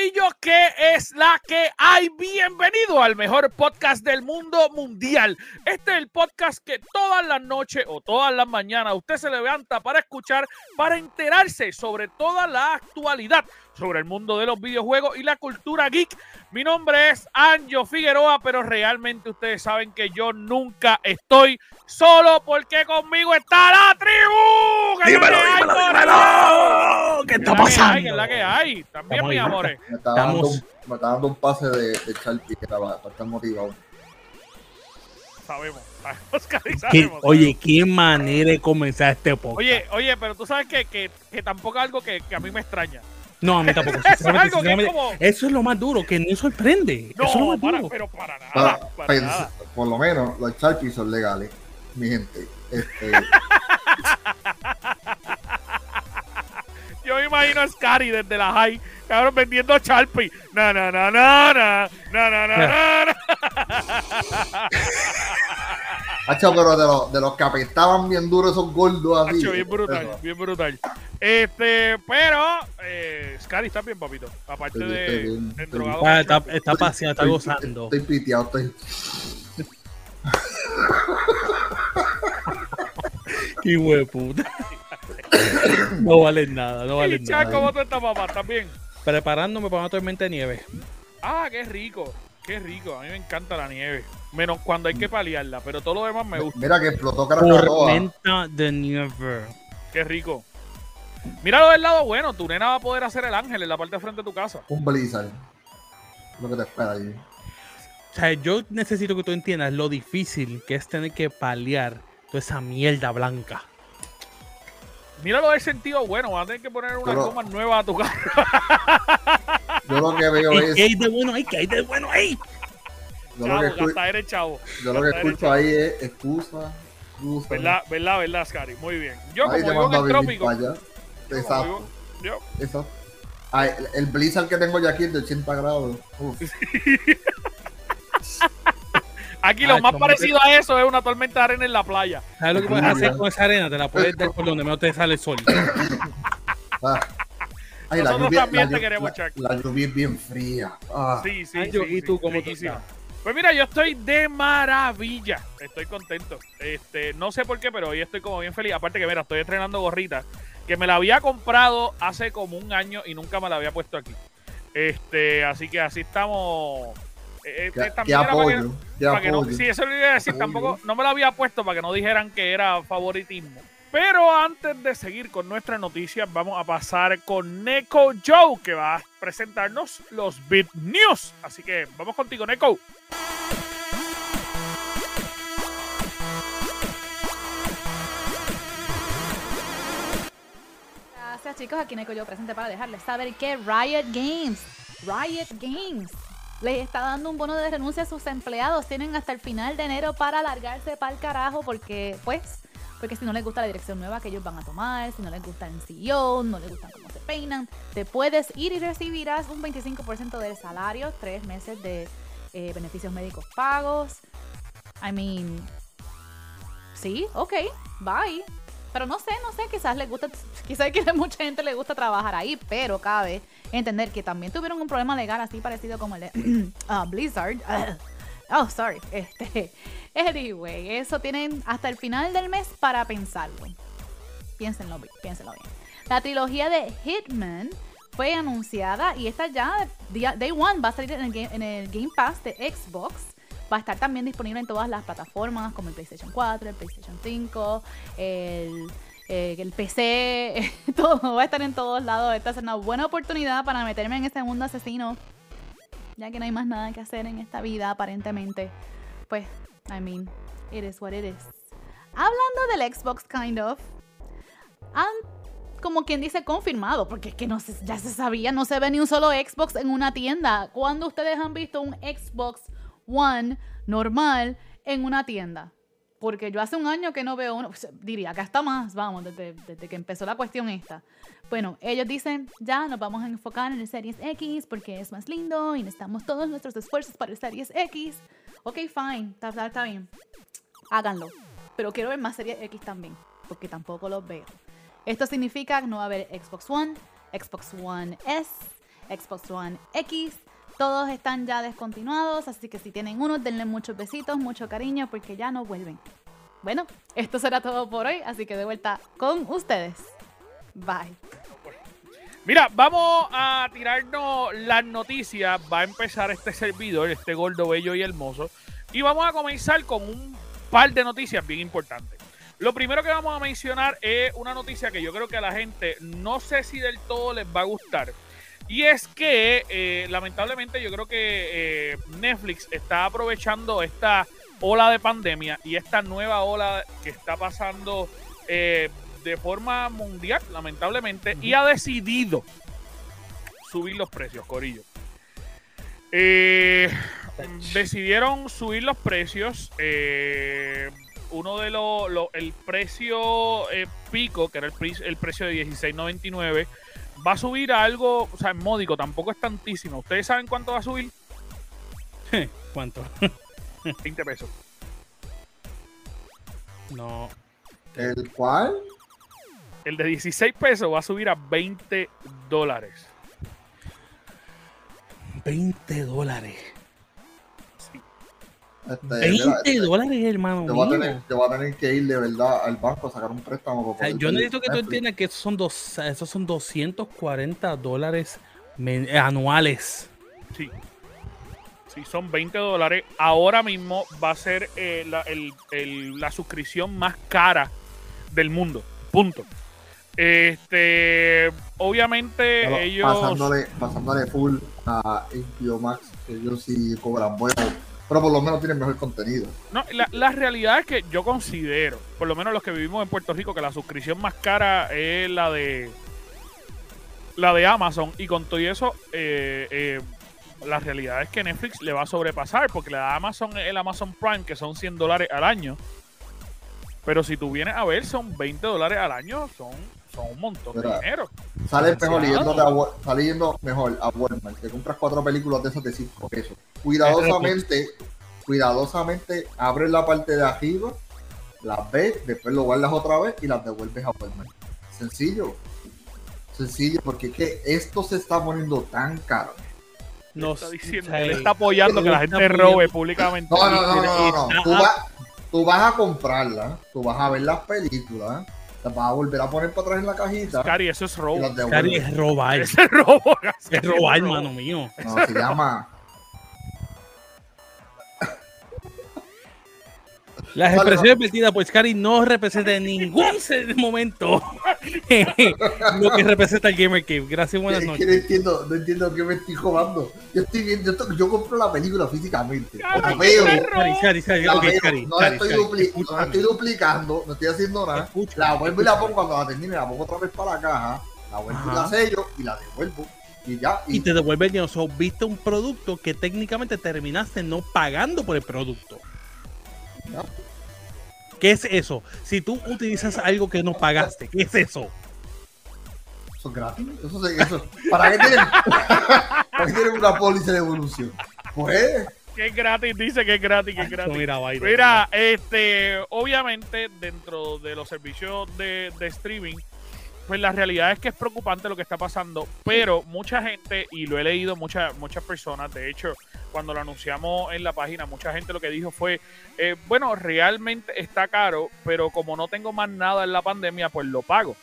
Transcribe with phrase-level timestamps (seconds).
[0.00, 2.08] Corillo, que es la que hay.
[2.18, 5.36] Bienvenido al mejor podcast del mundo mundial.
[5.66, 9.80] Este es el podcast que todas las noches o todas las mañanas usted se levanta
[9.80, 13.44] para escuchar, para enterarse sobre toda la actualidad
[13.80, 16.16] sobre el mundo de los videojuegos y la cultura geek.
[16.52, 22.84] Mi nombre es Anjo Figueroa, pero realmente ustedes saben que yo nunca estoy solo porque
[22.84, 25.00] conmigo está la tribu.
[25.04, 27.24] ¿Qué Dímelo, hay, dímelo, dímelo.
[27.26, 28.00] ¿Qué está pasando?
[28.02, 28.84] ¿Qué es la que hay?
[28.84, 29.80] También, mis amores.
[29.88, 33.10] Me está, dando, un- me está dando un pase de, de Charlie que estaba para
[33.12, 33.74] estar motivado.
[35.46, 35.80] Sabemos.
[36.92, 39.58] ¿Qué- oye, qué manera de comenzar este podcast.
[39.58, 42.50] Oye, oye, pero tú sabes que, que, que tampoco es algo que, que a mí
[42.50, 43.00] me extraña.
[43.40, 43.98] No, a mí tampoco.
[43.98, 46.36] Eso es sinceramente, algo que es sinceramente, como- Eso es lo más duro, que no
[46.36, 47.14] sorprende.
[47.16, 47.88] No, eso es lo más para- duro.
[47.90, 48.50] pero para nada.
[48.52, 49.50] Para- para pens- nada.
[49.74, 51.50] por lo menos los Charpies son legales,
[51.94, 52.46] mi gente.
[52.70, 53.12] Este,
[57.04, 60.30] Yo me imagino a Scary desde la high, cabrón, vendiendo Sharpie.
[60.52, 63.16] Na, na, na, na, na, na, na, na, na, na.
[66.28, 69.40] hacho, pero de los, de los que apestaban bien duros esos gordos así.
[69.40, 70.18] Hacho, bien brutal, Eso.
[70.22, 70.78] bien brutal.
[71.20, 72.42] Este, pero,
[72.82, 74.26] eh, Scary está bien, papito.
[74.48, 76.20] Aparte Estoy- de, estoy bien, estoy drogado.
[76.20, 77.84] Está, está, paseando, está Estoy- gozando.
[77.92, 78.72] Estoy piteado, estoy.
[83.62, 84.50] Qué hueputa.
[86.00, 87.72] no vale nada, no vale Y, Chuck, ¿cómo nada.
[87.72, 88.24] tú estás, papá?
[88.26, 88.68] ¿Estás bien?
[89.04, 90.64] Preparándome para una tormenta de nieve.
[91.22, 92.12] Ah, qué rico,
[92.46, 92.98] qué rico.
[92.98, 94.04] A mí me encanta la nieve.
[94.32, 96.58] Menos cuando hay que paliarla, pero todo lo demás me gusta.
[96.60, 97.64] Mira que explotó Krakatoa.
[97.66, 99.40] Tormenta de nieve.
[99.92, 100.44] Qué rico.
[101.42, 103.96] Míralo del lado bueno, tu nena va a poder hacer el ángel en la parte
[103.96, 104.60] de frente de tu casa.
[104.68, 105.28] Un blizzard.
[106.40, 107.14] Lo que te espera ahí.
[108.12, 112.38] O sea, yo necesito que tú entiendas lo difícil que es tener que paliar toda
[112.40, 113.62] esa mierda blanca.
[115.22, 117.96] Míralo del sentido bueno, vas a tener que poner unas Pero- gomas nuevas a tu
[117.96, 118.30] carro.
[119.88, 120.88] Yo lo que veo ¿Y ¿Qué es.
[120.90, 121.44] hay de bueno ahí?
[121.44, 122.38] ¿Qué hay de bueno ahí?
[123.38, 124.60] Yo lo Chavo, que, escu- gasta eres chavo.
[124.84, 126.72] yo lo que escucho ahí es excusa.
[127.12, 127.48] excusa.
[127.50, 128.76] ¿Verdad, verdad, verdad, Scary?
[128.76, 129.14] Muy bien.
[129.34, 130.48] Yo, Ahí como vivo en el trópico.
[131.30, 131.64] Yo Exacto.
[131.64, 131.88] vivo-
[132.22, 132.86] yo- Eso.
[133.52, 135.96] Ay, el, el blizzard que tengo ya aquí es de 80 grados.
[139.42, 142.22] Aquí lo más parecido a eso es una tormenta de arena en la playa.
[142.38, 143.70] ¿Sabes lo que puedes hacer con esa arena?
[143.70, 145.36] Te la puedes dar por donde menos te sale el sol.
[146.82, 146.98] Ah.
[147.90, 149.36] Ay, Nosotros también te queremos, la, Chuck.
[149.38, 150.72] la lluvia es bien fría.
[150.94, 151.20] Ah.
[151.22, 152.78] Sí, sí, sí, ¿y tú sí, cómo tú estás?
[153.22, 155.42] Pues mira, yo estoy de maravilla.
[155.60, 156.38] Estoy contento.
[156.58, 158.72] Este, no sé por qué, pero hoy estoy como bien feliz.
[158.72, 160.22] Aparte que, mira, estoy estrenando gorrita
[160.70, 163.96] que me la había comprado hace como un año y nunca me la había puesto
[163.96, 164.12] aquí.
[164.72, 166.96] Este, así que así estamos.
[167.44, 170.30] Eh, qué también para que- para no, sí, eso lo iba a decir.
[170.34, 170.38] Apoyo.
[170.44, 173.60] Tampoco, no me la había puesto para que no dijeran que era favoritismo.
[173.90, 178.94] Pero antes de seguir con nuestras noticias, vamos a pasar con Neko Joe, que va
[178.94, 181.34] a presentarnos los Bit News.
[181.42, 182.78] Así que vamos contigo, Neko.
[191.50, 194.62] Gracias chicos, aquí Neko yo presente para dejarles saber que Riot Games,
[195.02, 196.08] Riot Games,
[196.60, 198.86] les está dando un bono de renuncia a sus empleados.
[198.86, 202.60] Tienen hasta el final de enero para largarse para el carajo porque, pues,
[203.00, 205.30] porque si no les gusta la dirección nueva que ellos van a tomar, si no
[205.30, 209.48] les gusta el CEO, no les gusta cómo se peinan, te puedes ir y recibirás
[209.48, 212.06] un 25% del salario, tres meses de
[212.52, 214.18] eh, beneficios médicos pagos.
[215.02, 215.60] I mean,
[216.94, 217.54] sí, ok,
[217.98, 218.44] bye.
[218.92, 220.28] Pero no sé, no sé, quizás les gusta,
[220.66, 223.40] quizás que mucha gente le gusta trabajar ahí, pero cabe
[223.72, 227.56] entender que también tuvieron un problema legal así parecido como el de ah, Blizzard.
[228.50, 228.98] oh, sorry.
[229.12, 229.72] Este,
[230.14, 233.56] anyway, eso tienen hasta el final del mes para pensarlo.
[234.58, 235.64] Piénsenlo, bi- piénsenlo bien.
[236.08, 237.70] La trilogía de Hitman
[238.16, 241.88] fue anunciada y esta ya, Day One, va a salir en el, game, en el
[241.88, 243.14] Game Pass de Xbox.
[243.72, 247.16] Va a estar también disponible en todas las plataformas como el PlayStation 4, el PlayStation
[247.22, 247.82] 5,
[248.18, 248.90] el,
[249.28, 252.34] eh, PC, todo va a estar en todos lados.
[252.34, 255.16] Esta es una buena oportunidad para meterme en este mundo asesino
[256.16, 258.70] ya que no hay más nada que hacer en esta vida aparentemente,
[259.28, 259.46] pues,
[259.88, 260.28] I mean,
[260.70, 261.42] it is what it is.
[262.12, 263.78] Hablando del Xbox, kind of,
[265.80, 268.90] como quien dice, confirmado, porque es que no se- ya se sabía, no se ve
[268.90, 270.68] ni un solo Xbox en una tienda.
[270.74, 272.60] ¿Cuándo ustedes han visto un Xbox
[273.10, 275.72] One normal en una tienda?
[276.18, 279.24] Porque yo hace un año que no veo uno, pues, diría que hasta más, vamos,
[279.24, 279.54] desde,
[279.88, 281.02] que empezó la cuestión esta.
[281.48, 285.28] Bueno, ellos dicen, ya nos vamos a enfocar en el Series X porque es más
[285.30, 288.18] lindo y necesitamos todos nuestros esfuerzos para el Series X.
[288.64, 290.08] Ok, fine, está, está- está bien.
[290.90, 291.28] Háganlo.
[291.76, 293.16] Pero quiero ver más Series X también,
[293.48, 294.44] porque tampoco los veo.
[295.06, 296.94] Esto significa que no va a haber Xbox One,
[297.32, 298.50] Xbox One S,
[299.08, 300.34] Xbox One X.
[300.80, 305.36] Todos están ya descontinuados, así que si tienen uno, denle muchos besitos, mucho cariño, porque
[305.36, 305.98] ya no vuelven.
[306.62, 309.96] Bueno, esto será todo por hoy, así que de vuelta con ustedes.
[310.72, 311.14] Bye.
[312.46, 315.60] Mira, vamos a tirarnos las noticias.
[315.70, 318.48] Va a empezar este servidor, este gordo, bello y hermoso.
[318.90, 320.34] Y vamos a comenzar con un
[320.70, 322.18] par de noticias bien importantes.
[322.56, 325.52] Lo primero que vamos a mencionar es una noticia que yo creo que a la
[325.52, 328.14] gente no sé si del todo les va a gustar.
[328.70, 334.28] Y es que eh, lamentablemente yo creo que eh, Netflix está aprovechando esta
[334.60, 338.08] ola de pandemia y esta nueva ola que está pasando
[338.46, 338.88] eh,
[339.24, 342.44] de forma mundial, lamentablemente, y ha decidido
[343.72, 344.82] subir los precios, Corillo.
[346.12, 346.90] Eh,
[347.72, 349.72] decidieron subir los precios.
[349.78, 350.90] eh,
[351.32, 353.66] uno de los, lo- el precio
[354.10, 354.72] pico, que era el,
[355.04, 356.66] el precio de 16.99,
[357.26, 359.98] va a subir a algo, o sea, módico, tampoco es tantísimo.
[359.98, 361.10] ¿Ustedes saben cuánto va a subir?
[362.74, 363.04] ¿Cuánto?
[364.04, 364.48] 20 pesos.
[366.90, 367.28] No.
[367.96, 368.74] ¿El cual?
[369.84, 372.08] El de 16 pesos va a subir a 20
[372.48, 373.06] dólares.
[375.44, 376.58] 20 dólares.
[378.90, 381.94] Este, 20 mira, este, dólares, hermano Yo voy, a tener, yo voy a tener que
[381.94, 383.96] ir de verdad al banco a sacar un préstamo.
[383.96, 388.38] Para yo necesito que tú entiendas que esos son, dos, esos son 240 dólares
[389.14, 390.08] anuales.
[390.56, 390.68] Sí.
[391.94, 393.04] Sí, son 20 dólares.
[393.18, 397.70] Ahora mismo va a ser eh, la, el- el- la suscripción más cara
[398.32, 398.82] del mundo.
[399.10, 399.44] Punto.
[400.16, 403.12] Este, obviamente Pero ellos...
[403.12, 404.56] Pasándole, pasándole full
[404.86, 405.26] a
[405.62, 407.54] HBO Max, que ellos sí cobran bueno.
[408.10, 409.46] Pero por lo menos tienen mejor contenido.
[409.70, 413.08] No, la, la realidad es que yo considero, por lo menos los que vivimos en
[413.08, 415.88] Puerto Rico, que la suscripción más cara es la de
[417.36, 418.12] la de Amazon.
[418.18, 420.00] Y con todo eso, eh, eh,
[420.66, 424.12] la realidad es que Netflix le va a sobrepasar, porque la de Amazon el Amazon
[424.12, 425.76] Prime, que son 100 dólares al año.
[427.04, 429.70] Pero si tú vienes a ver, son 20 dólares al año, son,
[430.12, 431.00] son un montón de Mira.
[431.00, 431.30] dinero.
[431.68, 434.58] Sale mejor yéndote a, sale yendo mejor a Walmart.
[434.58, 436.56] Te compras cuatro películas de esas de 5 pesos.
[436.82, 437.88] Cuidadosamente,
[438.44, 440.92] cuidadosamente abres la parte de arriba,
[441.62, 444.50] las ves, después lo guardas otra vez y las devuelves a Walmart.
[444.98, 445.54] Sencillo.
[446.56, 449.54] Sencillo, porque es que esto se está poniendo tan caro.
[450.34, 453.52] No, está diciendo, él está apoyando que la gente robe públicamente.
[453.54, 454.96] No, no, no, no, no, Tú, vas,
[455.50, 458.46] tú vas a comprarla, tú vas a ver las películas,
[458.84, 461.54] las vas a volver a poner para atrás en la cajita Cari, eso es robo.
[461.68, 462.60] Cari, es robar.
[462.60, 463.36] Es robo.
[463.70, 464.36] Es robar, robo.
[464.36, 464.90] hermano mío.
[465.04, 465.88] No, se llama.
[470.54, 473.24] Las Vale, expresiones vertidas por Scary no representan en ningún
[473.76, 474.42] momento
[476.00, 477.26] lo que representa el Gamer Cave.
[477.28, 478.06] Gracias, buenas Es que noches.
[478.06, 480.12] no entiendo, no entiendo qué me estoy jugando.
[480.34, 482.78] Yo estoy viendo, yo, yo compro la película físicamente.
[482.78, 486.48] La veo, qué Cari, Cari, Cari, la ok, veo, Cari, no la estoy, dupli- no
[486.48, 488.04] duplicando, no estoy haciendo nada.
[488.04, 488.36] Escúchame.
[488.38, 491.02] La vuelvo y la pongo cuando la termine, la pongo otra vez para la caja,
[491.30, 491.82] la vuelvo y Ajá.
[491.82, 493.06] la sello y la devuelvo.
[493.46, 494.68] Y ya, y, Y te devuelve el dinero.
[494.68, 498.98] So, viste un producto que técnicamente terminaste no pagando por el producto.
[501.40, 502.02] ¿Qué es eso?
[502.24, 504.88] Si tú utilizas algo que no pagaste, ¿qué es eso?
[506.38, 506.86] eso es gratis.
[507.04, 511.12] Eso, se- eso, ¿Para qué tienen, ¿para qué tienen una póliza de evolución?
[511.54, 512.06] Pues,
[512.36, 514.16] Que es gratis, dice que es gratis, que es gratis.
[514.62, 519.56] Mira, este, obviamente dentro de los servicios de, de streaming,
[520.26, 524.06] pues la realidad es que es preocupante lo que está pasando, pero mucha gente, y
[524.06, 526.14] lo he leído muchas muchas personas, de hecho,
[526.50, 529.20] cuando lo anunciamos en la página, mucha gente lo que dijo fue,
[529.58, 534.06] eh, bueno, realmente está caro, pero como no tengo más nada en la pandemia, pues
[534.06, 534.56] lo pago.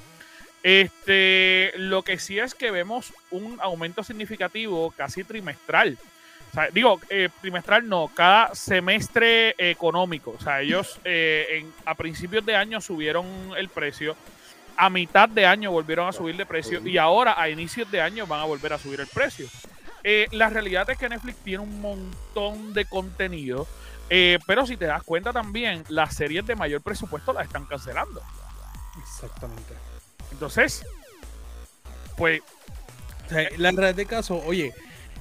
[0.63, 5.97] Este, lo que sí es que vemos un aumento significativo casi trimestral.
[6.73, 10.35] Digo, eh, trimestral no, cada semestre económico.
[10.37, 13.25] O sea, ellos eh, a principios de año subieron
[13.55, 14.15] el precio,
[14.75, 18.27] a mitad de año volvieron a subir de precio y ahora a inicios de año
[18.27, 19.47] van a volver a subir el precio.
[20.09, 23.67] Eh, la realidad es que Netflix tiene un montón de contenido,
[24.09, 28.21] eh, pero si te das cuenta también, las series de mayor presupuesto las están cancelando.
[29.01, 29.73] Exactamente.
[30.31, 30.85] Entonces,
[32.15, 32.39] pues
[33.25, 34.73] O sea, la realidad de caso, oye,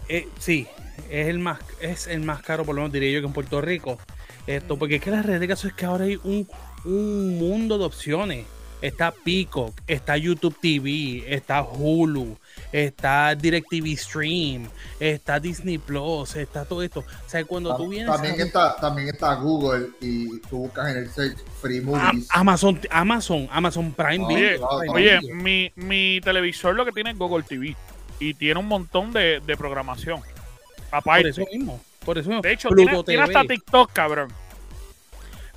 [0.09, 0.69] eh, sí,
[1.11, 3.61] es el más es el más caro, por lo menos diría yo que en Puerto
[3.61, 3.99] Rico.
[4.47, 6.49] Esto, porque es que la realidad de caso es que ahora hay un,
[6.85, 8.47] un mundo de opciones.
[8.81, 12.39] Está Peacock, está YouTube TV, está Hulu,
[12.85, 14.69] está DirecTV Stream,
[15.01, 17.01] está Disney Plus, está todo esto.
[17.01, 20.99] O sea, cuando tú vienes También a- está, también está Google y tú buscas en
[20.99, 22.29] el search Free Movies.
[22.31, 24.69] Amazon, Amazon, Amazon Prime Ah, Video.
[24.93, 27.75] Oye, mi, mi televisor lo que tiene es Google TV
[28.21, 30.21] y tiene un montón de, de programación.
[30.21, 31.29] por Aparte.
[31.31, 31.81] eso mismo.
[32.05, 32.43] Por eso mismo.
[32.43, 34.33] De hecho, Pluto tiene, tiene hasta TikTok, cabrón.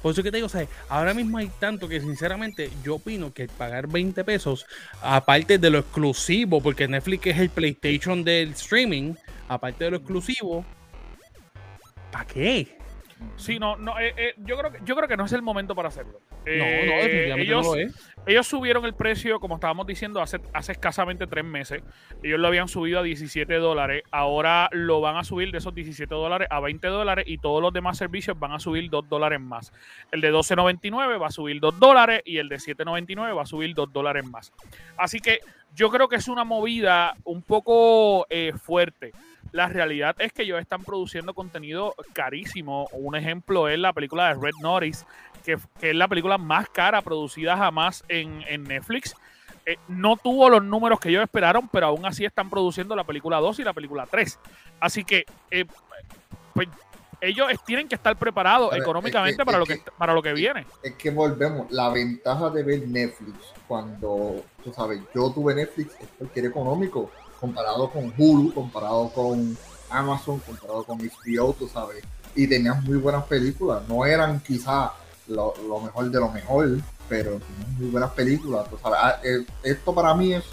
[0.01, 3.48] Por eso que te digo, sea, ahora mismo hay tanto que sinceramente yo opino que
[3.48, 4.65] pagar 20 pesos,
[5.01, 9.15] aparte de lo exclusivo, porque Netflix es el PlayStation del streaming,
[9.50, 10.65] aparte de lo exclusivo,
[12.12, 12.79] ¿para qué?
[13.36, 15.76] Sí, no, no, eh, eh, yo creo que yo creo que no es el momento
[15.76, 16.22] para hacerlo.
[16.30, 18.12] No, Eh, no, definitivamente ellos, no lo es.
[18.26, 21.84] ellos subieron el precio, como estábamos diciendo, hace, hace escasamente tres meses.
[22.24, 24.04] Ellos lo habían subido a 17 dólares.
[24.12, 27.74] Ahora lo van a subir de esos 17 dólares a 20 dólares y todos los
[27.74, 29.74] demás servicios van a subir 2 dólares más.
[30.12, 33.74] El de 12.99 va a subir 2 dólares y el de 7.99 va a subir
[33.76, 34.54] 2 dólares más.
[34.98, 35.40] Así que
[35.76, 39.12] yo creo que es una movida un poco eh, fuerte.
[39.51, 42.88] La realidad es que ellos están produciendo contenido carísimo.
[42.91, 45.05] Un ejemplo es la película de Red Notice,
[45.43, 49.15] que, que es la película más cara producida jamás en, en Netflix.
[49.65, 53.38] Eh, no tuvo los números que ellos esperaron, pero aún así están produciendo la película
[53.38, 54.39] 2 y la película 3.
[54.79, 55.65] Así que eh,
[56.53, 56.67] pues,
[57.22, 60.22] ellos tienen que estar preparados es económicamente que- para, es lo que, que- para lo
[60.22, 60.65] que viene.
[60.84, 63.36] Es que volvemos, la ventaja de ver Netflix
[63.67, 69.58] cuando, tú sabes, yo tuve Netflix es porque era económico, comparado con Hulu, comparado con
[69.89, 72.03] Amazon, comparado con HBO, tú sabes,
[72.36, 74.91] y tenías muy buenas películas, no eran quizá
[75.27, 76.69] lo, lo mejor de lo mejor,
[77.08, 80.43] pero tenían muy buenas películas, tú sabes, Ah, eh, esto para mí es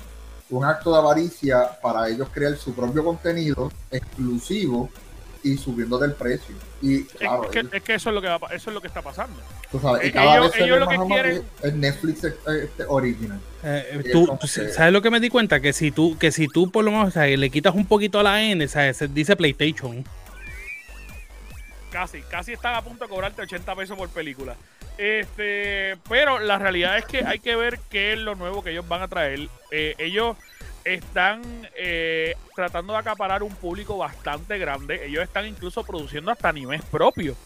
[0.49, 4.89] un acto de avaricia para ellos crear su propio contenido exclusivo
[5.43, 6.55] y subiendo del precio.
[6.81, 8.81] Y Es- claro, es, que, es que eso es lo que va, eso es lo
[8.81, 9.37] que está pasando.
[9.73, 12.35] Tú sabes, y Eh, cada ellos- vez ellos lo más que quieren- el Netflix eh,
[12.65, 13.41] este, original.
[13.65, 15.61] Eh, tú, es como tú- que- ¿Sabes lo que me di cuenta?
[15.61, 18.21] Que si tú, que si tú por lo menos o sea, le quitas un poquito
[18.21, 20.05] a la N, se dice PlayStation.
[21.91, 24.55] Casi, casi están a punto de cobrarte 80 pesos por película.
[24.99, 28.87] Este, pero la realidad es que hay que ver qué es lo nuevo que ellos
[28.87, 29.49] van a traer.
[29.71, 30.37] Eh, ellos
[30.85, 31.43] están
[31.77, 35.07] eh, tratando de acaparar un público bastante grande.
[35.07, 37.37] Ellos están incluso produciendo hasta animes propios.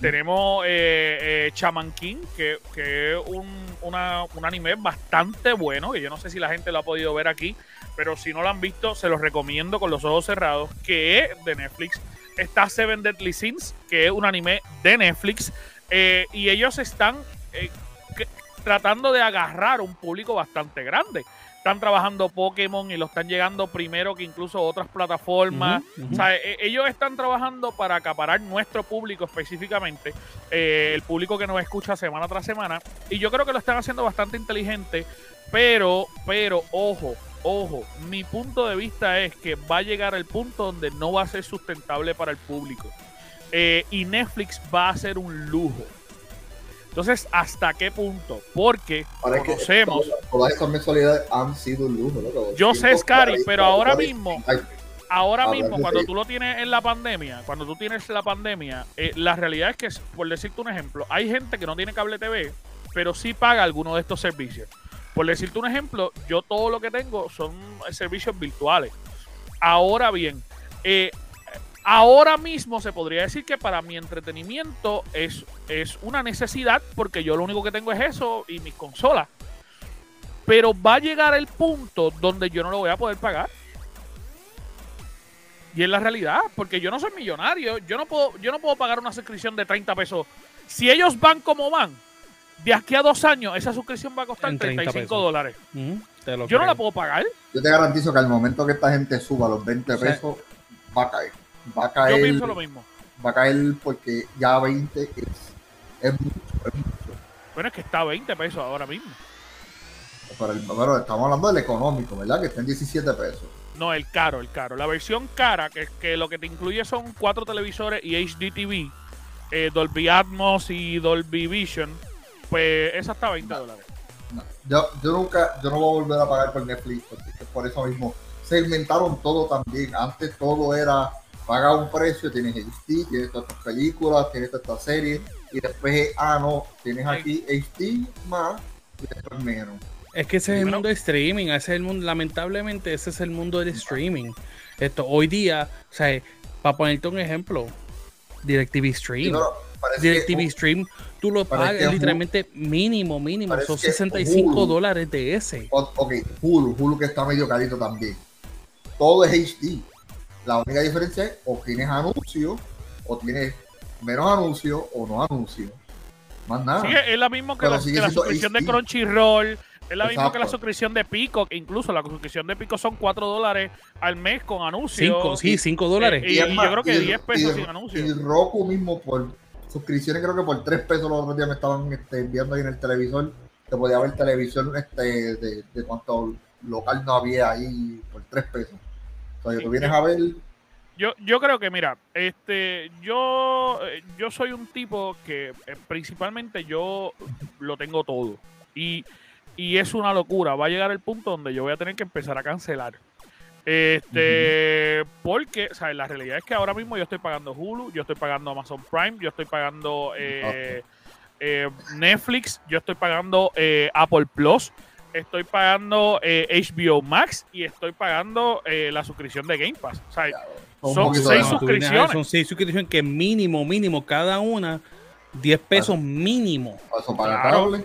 [0.00, 3.46] Tenemos eh, eh, Shaman King, que, es un,
[3.82, 7.28] un anime bastante bueno, que yo no sé si la gente lo ha podido ver
[7.28, 7.54] aquí,
[7.94, 11.44] pero si no lo han visto, se los recomiendo con los ojos cerrados, que es
[11.44, 12.00] de Netflix.
[12.36, 15.52] Está Seven Deadly Sins, que es un anime de Netflix,
[15.90, 17.16] eh, y ellos están
[17.52, 17.70] eh,
[18.64, 21.22] tratando de agarrar un público bastante grande.
[21.66, 25.82] Están trabajando Pokémon y lo están llegando primero que incluso otras plataformas.
[26.12, 30.14] O sea, e- ellos están trabajando para acaparar nuestro público específicamente,
[30.52, 32.78] eh, el público que nos escucha semana tras semana.
[33.10, 35.04] Y yo creo que lo están haciendo bastante inteligente,
[35.50, 40.66] pero, pero, ojo, ojo, mi punto de vista es que va a llegar el punto
[40.66, 42.88] donde no va a ser sustentable para el público.
[43.50, 45.84] Eh, y Netflix va a ser un lujo.
[46.96, 48.40] Entonces, ¿hasta qué punto?
[48.54, 52.22] Porque Ahora es que conocemos, todas, esas mensualidades han sido un lujo.
[52.22, 52.54] loco.
[52.56, 54.42] Yo sé, Scary, pero ahora mismo-
[55.10, 59.10] ahora mismo, cuando tú lo tienes en la pandemia, cuando tú tienes la pandemia, eh,
[59.14, 62.50] la realidad es que, por decirte un ejemplo, hay gente que no tiene cable TV,
[62.94, 64.66] pero sí paga alguno de estos servicios.
[65.14, 67.52] Por decirte un ejemplo, yo todo lo que tengo son
[67.90, 68.90] servicios virtuales.
[69.60, 70.42] Ahora bien,
[70.82, 71.10] eh,
[71.88, 77.36] ahora mismo se podría decir que para mi entretenimiento es, es una necesidad porque yo
[77.36, 79.28] lo único que tengo es eso y mis consolas.
[80.44, 83.48] Pero va a llegar el punto donde yo no lo voy a poder pagar.
[85.76, 88.74] Y es la realidad, porque yo no soy millonario, yo no puedo, yo no puedo
[88.74, 90.26] pagar una suscripción de 30 pesos.
[90.66, 91.94] Si ellos van como van,
[92.64, 95.22] de aquí a dos años, esa suscripción va a costar En 30 35 pesos.
[95.22, 95.54] dólares.
[95.72, 97.24] Ujú, te lo Yo no la puedo pagar.
[97.54, 100.36] Yo te garantizo que al momento que esta gente suba los 20 O sea, pesos,
[100.96, 101.32] va a caer.
[101.76, 102.84] Va a Yo caer, pienso lo mismo.
[103.24, 105.08] va a caer porque ya 20 es,
[106.00, 106.36] es mucho.
[106.64, 107.20] es mucho.
[107.54, 109.10] Bueno, es que está a 20 pesos ahora mismo.
[110.38, 112.40] Pero, el- pero estamos hablando del económico, ¿verdad?
[112.40, 113.42] Que está en 17 pesos.
[113.76, 114.76] No, el caro, el caro.
[114.76, 118.90] La versión cara, que, que lo que te incluye son cuatro televisores y HD TV,
[119.50, 121.90] eh, Dolby Atmos y Dolby Vision,
[122.50, 123.84] pues esa está a 20 dólares.
[124.32, 127.46] No, yo, yo nunca, yo no voy a volver a pagar por Netflix porque es
[127.52, 129.94] por eso mismo segmentaron todo también.
[129.94, 131.10] Antes todo era
[131.46, 135.20] paga un precio, tienes HD, tienes todas estas películas, tienes todas estas series,
[135.52, 138.60] y después, ah, no, tienes aquí HD más
[139.02, 139.76] y después menos.
[140.12, 143.20] Es que ese es el mundo de streaming, ese es el mundo, lamentablemente ese es
[143.20, 144.32] el mundo del streaming.
[144.78, 146.20] Esto, hoy día, o sea,
[146.62, 147.66] para ponerte un ejemplo,
[148.42, 149.32] DirecTV Stream.
[149.32, 149.42] no,
[149.94, 150.86] que- DirecTV Stream,
[151.20, 155.68] tú lo pagas literalmente mínimo, mínimo, son que 65 Hulu- dólares de ese.
[155.70, 158.16] Ok, Hulu, Hulu que está medio carito también.
[158.98, 159.80] Todo es HD.
[160.46, 162.60] La única diferencia es o tienes anuncios,
[163.06, 163.54] o tienes
[164.02, 165.70] menos anuncios, o no anuncios.
[166.46, 166.82] Más nada.
[166.82, 168.64] Sí, es la misma que la, que suscripción de.
[168.64, 169.58] Crunchyroll.
[169.88, 171.46] Es la misma que la suscripción de Pico.
[171.50, 175.16] Incluso la suscripción de Pico son 4 dólares al mes con anuncios.
[175.16, 176.24] 5, sí, 5 dólares.
[176.26, 178.08] Y- yo creo que y- 10 pesos y- sin anuncios.
[178.08, 179.28] Y Roku mismo por
[179.68, 182.68] suscripciones, creo que por 3 pesos los otros días me estaban este, viendo ahí en
[182.68, 183.32] el televisor.
[183.68, 185.02] Te podía ver televisión este,
[185.36, 186.34] de, de cuánto
[186.66, 188.74] local no había ahí por 3 pesos.
[189.46, 190.18] O sea, que tú vienes a ver.
[190.96, 196.64] Yo, yo creo que, mira, este, yo, eh, yo soy un tipo que eh, principalmente
[196.64, 197.12] yo
[197.60, 198.38] lo tengo todo.
[198.74, 199.04] Y,
[199.56, 200.54] y es una locura.
[200.54, 202.94] Va a llegar el punto donde yo voy a tener que empezar a cancelar.
[203.66, 208.02] Este, porque, o sea, la realidad es que ahora mismo yo estoy pagando Hulu, yo
[208.02, 210.84] estoy pagando Amazon Prime, yo estoy pagando eh,
[211.40, 214.72] eh, Netflix, yo estoy pagando eh, Apple Plus,
[215.18, 216.46] estoy pagando eh,
[216.76, 220.00] HBO Max y estoy pagando eh, la suscripción de Game Pass.
[220.08, 220.26] O sea,
[220.82, 222.10] Son seis No, suscripciones.
[222.12, 224.80] Son 6 suscripciones que mínimo, mínimo, cada una,
[225.34, 226.76] 10 pesos mínimo.
[227.00, 227.56] Eso para Claro.
[227.64, 227.84] cable.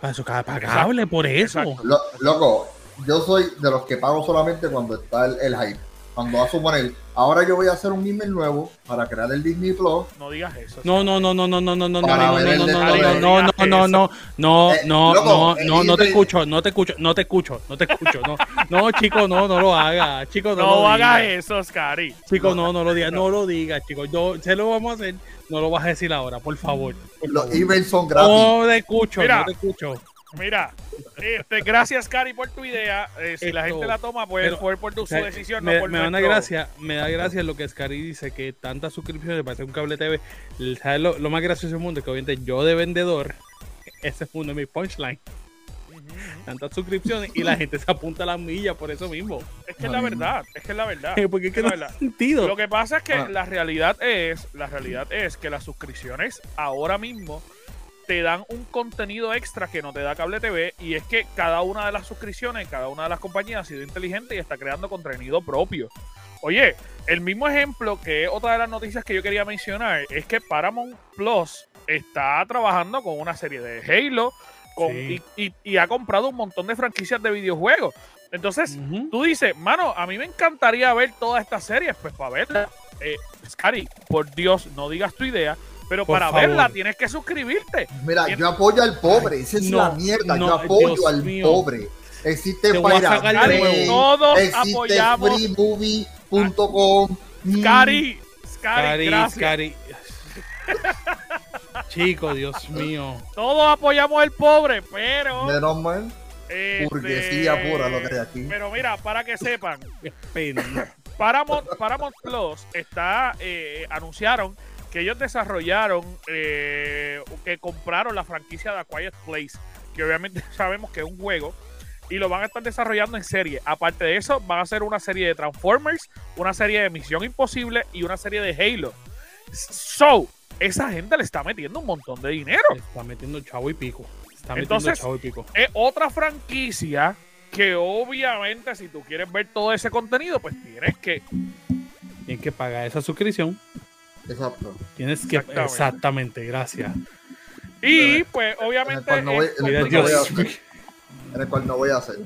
[0.00, 1.62] Para eso, cada pagable, por eso.
[1.82, 2.68] Lo- loco,
[3.06, 5.80] yo soy de los que pago solamente cuando está el, el hype.
[6.16, 9.42] Cuando va a suponer, ahora yo voy a hacer un email nuevo para crear el
[9.42, 10.06] Disney Plus.
[10.18, 10.80] no digas eso.
[10.82, 13.66] No, no, no, no, no, no, no, no, no, no, no, no, no, no, no,
[13.66, 16.94] no, no, no, Eh, no, loco, no, el no, no te escucho, no te escucho,
[16.96, 18.36] no te escucho, no te escucho, no,
[18.70, 22.14] no, chico, no, no lo haga, chico, no, No lo hagas eso, Scary.
[22.26, 25.16] Chico, no, no lo digas, no lo digas, chico, yo, se lo vamos a hacer,
[25.50, 28.30] no lo vas a decir ahora, por favor, Los emails son gratis.
[28.30, 29.94] No te escucho, no te escucho.
[30.38, 30.72] Mira,
[31.16, 33.08] este, gracias, Cari, por tu idea.
[33.20, 35.64] Eh, si la gente la toma, pues pero, fue por tu O sea, su decisión,
[35.64, 38.52] me, no por me da una gracia, me da gracia lo que Scary dice, que
[38.52, 40.20] tantas suscripciones para hacer un cable TV,
[40.82, 42.02] ¿sabes lo, lo más gracioso del mundo?
[42.02, 43.34] Que obviamente yo de vendedor,
[44.02, 45.18] ese es uno de mis punchlines,
[46.44, 49.42] tantas suscripciones y la gente se apunta a las millas por eso mismo.
[49.66, 51.14] Es que es la verdad, es que es la verdad.
[51.30, 51.96] Porque es que Es no verdad.
[51.98, 52.46] sentido.
[52.46, 53.28] Lo que pasa es que Ah.
[53.30, 57.42] la realidad es, la realidad es que las suscripciones ahora mismo
[58.06, 61.62] te dan un contenido extra que no te da cable TV y es que cada
[61.62, 64.88] una de las suscripciones, cada una de las compañías ha sido inteligente y está creando
[64.88, 65.88] contenido propio.
[66.42, 70.40] Oye, el mismo ejemplo que otra de las noticias que yo quería mencionar es que
[70.40, 74.32] Paramount Plus está trabajando con una serie de Halo
[74.74, 75.22] con, Sí.
[75.36, 77.94] y, y- y ha comprado un montón de franquicias de videojuegos.
[78.32, 78.76] Entonces,
[79.10, 82.68] tú dices, mano, a mí me encantaría ver todas estas series, pues para verla.
[83.00, 83.16] Eh,
[83.48, 85.56] Scary, por Dios, no digas tu idea,
[85.88, 86.40] pero Por para favor.
[86.48, 87.88] verla tienes que suscribirte.
[88.04, 90.36] Mira, yo apoyo al pobre, esa es no, la mierda.
[90.36, 91.46] no, yo apoyo Dios al mío.
[91.46, 91.88] pobre.
[92.24, 94.16] Existe Te voy a Pirate sacar de Scary, Bay, nuevo.
[94.18, 95.30] todos existe apoyamos.
[95.36, 97.16] freemovie.com.
[97.44, 98.20] Mm, Scary,
[98.62, 99.38] Cari, gracias.
[99.40, 99.74] Cari.
[101.88, 103.16] Chico, Dios mío.
[103.34, 105.44] Todos apoyamos al pobre, pero.
[105.44, 106.12] Menos mal.
[106.48, 108.46] este, burguesía pura lo que hay aquí.
[108.48, 109.78] Pero mira, para que sepan.
[111.16, 114.56] Paramount, Paramount Plus está, eh, anunciaron
[114.96, 119.58] que ellos desarrollaron, eh, que compraron la franquicia de A Quiet Place,
[119.94, 121.54] que obviamente sabemos que es un juego,
[122.08, 123.60] y lo van a estar desarrollando en serie.
[123.66, 127.84] Aparte de eso, van a hacer una serie de Transformers, una serie de Misión Imposible
[127.92, 128.94] y una serie de Halo.
[129.52, 130.28] So,
[130.60, 132.62] esa gente le está metiendo un montón de dinero.
[132.74, 134.06] Está metiendo chavo y pico.
[134.34, 135.44] Está metiendo Entonces- chavo y pico.
[135.52, 137.14] Es otra franquicia
[137.52, 141.22] que obviamente si tú quieres ver todo ese contenido, pues tienes que
[142.26, 143.58] Tienes que pagar esa suscripción.
[144.28, 144.74] Exacto.
[144.96, 145.36] Tienes que.
[145.36, 145.62] Exactamente.
[145.72, 146.92] Exactamente, gracias.
[147.82, 149.22] Y pues En el obviamente.
[149.22, 150.30] no voy, en el Mira, cual no voy a Dios.
[150.30, 150.60] hacer.
[151.34, 152.16] En el cual no voy a hacer.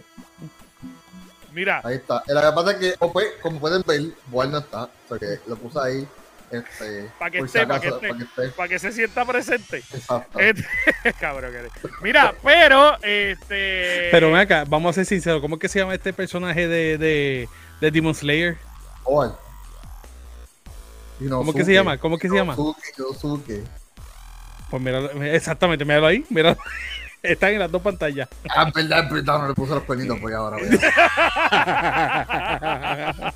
[1.53, 2.23] Mira, Ahí está.
[2.29, 4.89] Lo que pasa es que, o pues, como pueden ver, Boal no está.
[5.09, 6.09] Porque lo puse ahí.
[6.51, 8.09] Este, Pa' que esté, si pa' acaso, que esté.
[8.09, 8.49] pa' que esté.
[8.57, 9.77] para que se sienta presente.
[9.93, 10.39] Exacto.
[10.39, 10.65] Este-
[11.21, 11.53] Cabrón.
[12.03, 14.09] Mira, pero este.
[14.11, 15.41] Pero ven acá, vamos a ser sinceros.
[15.41, 17.49] ¿Cómo es que se llama este personaje de, de,
[17.81, 18.57] de Demon Slayer?
[19.05, 19.37] Boal.
[21.29, 21.99] ¿Cómo que se llama?
[21.99, 22.55] ¿Cómo que se llama?
[22.97, 23.65] Yosuke.
[24.71, 25.01] Pues mira,
[25.35, 26.25] exactamente, míralo ahí.
[26.31, 26.57] Mira,
[27.23, 28.29] están en las dos pantallas.
[28.49, 30.57] Ah, verdad, no le puse los pelitos pues ahora.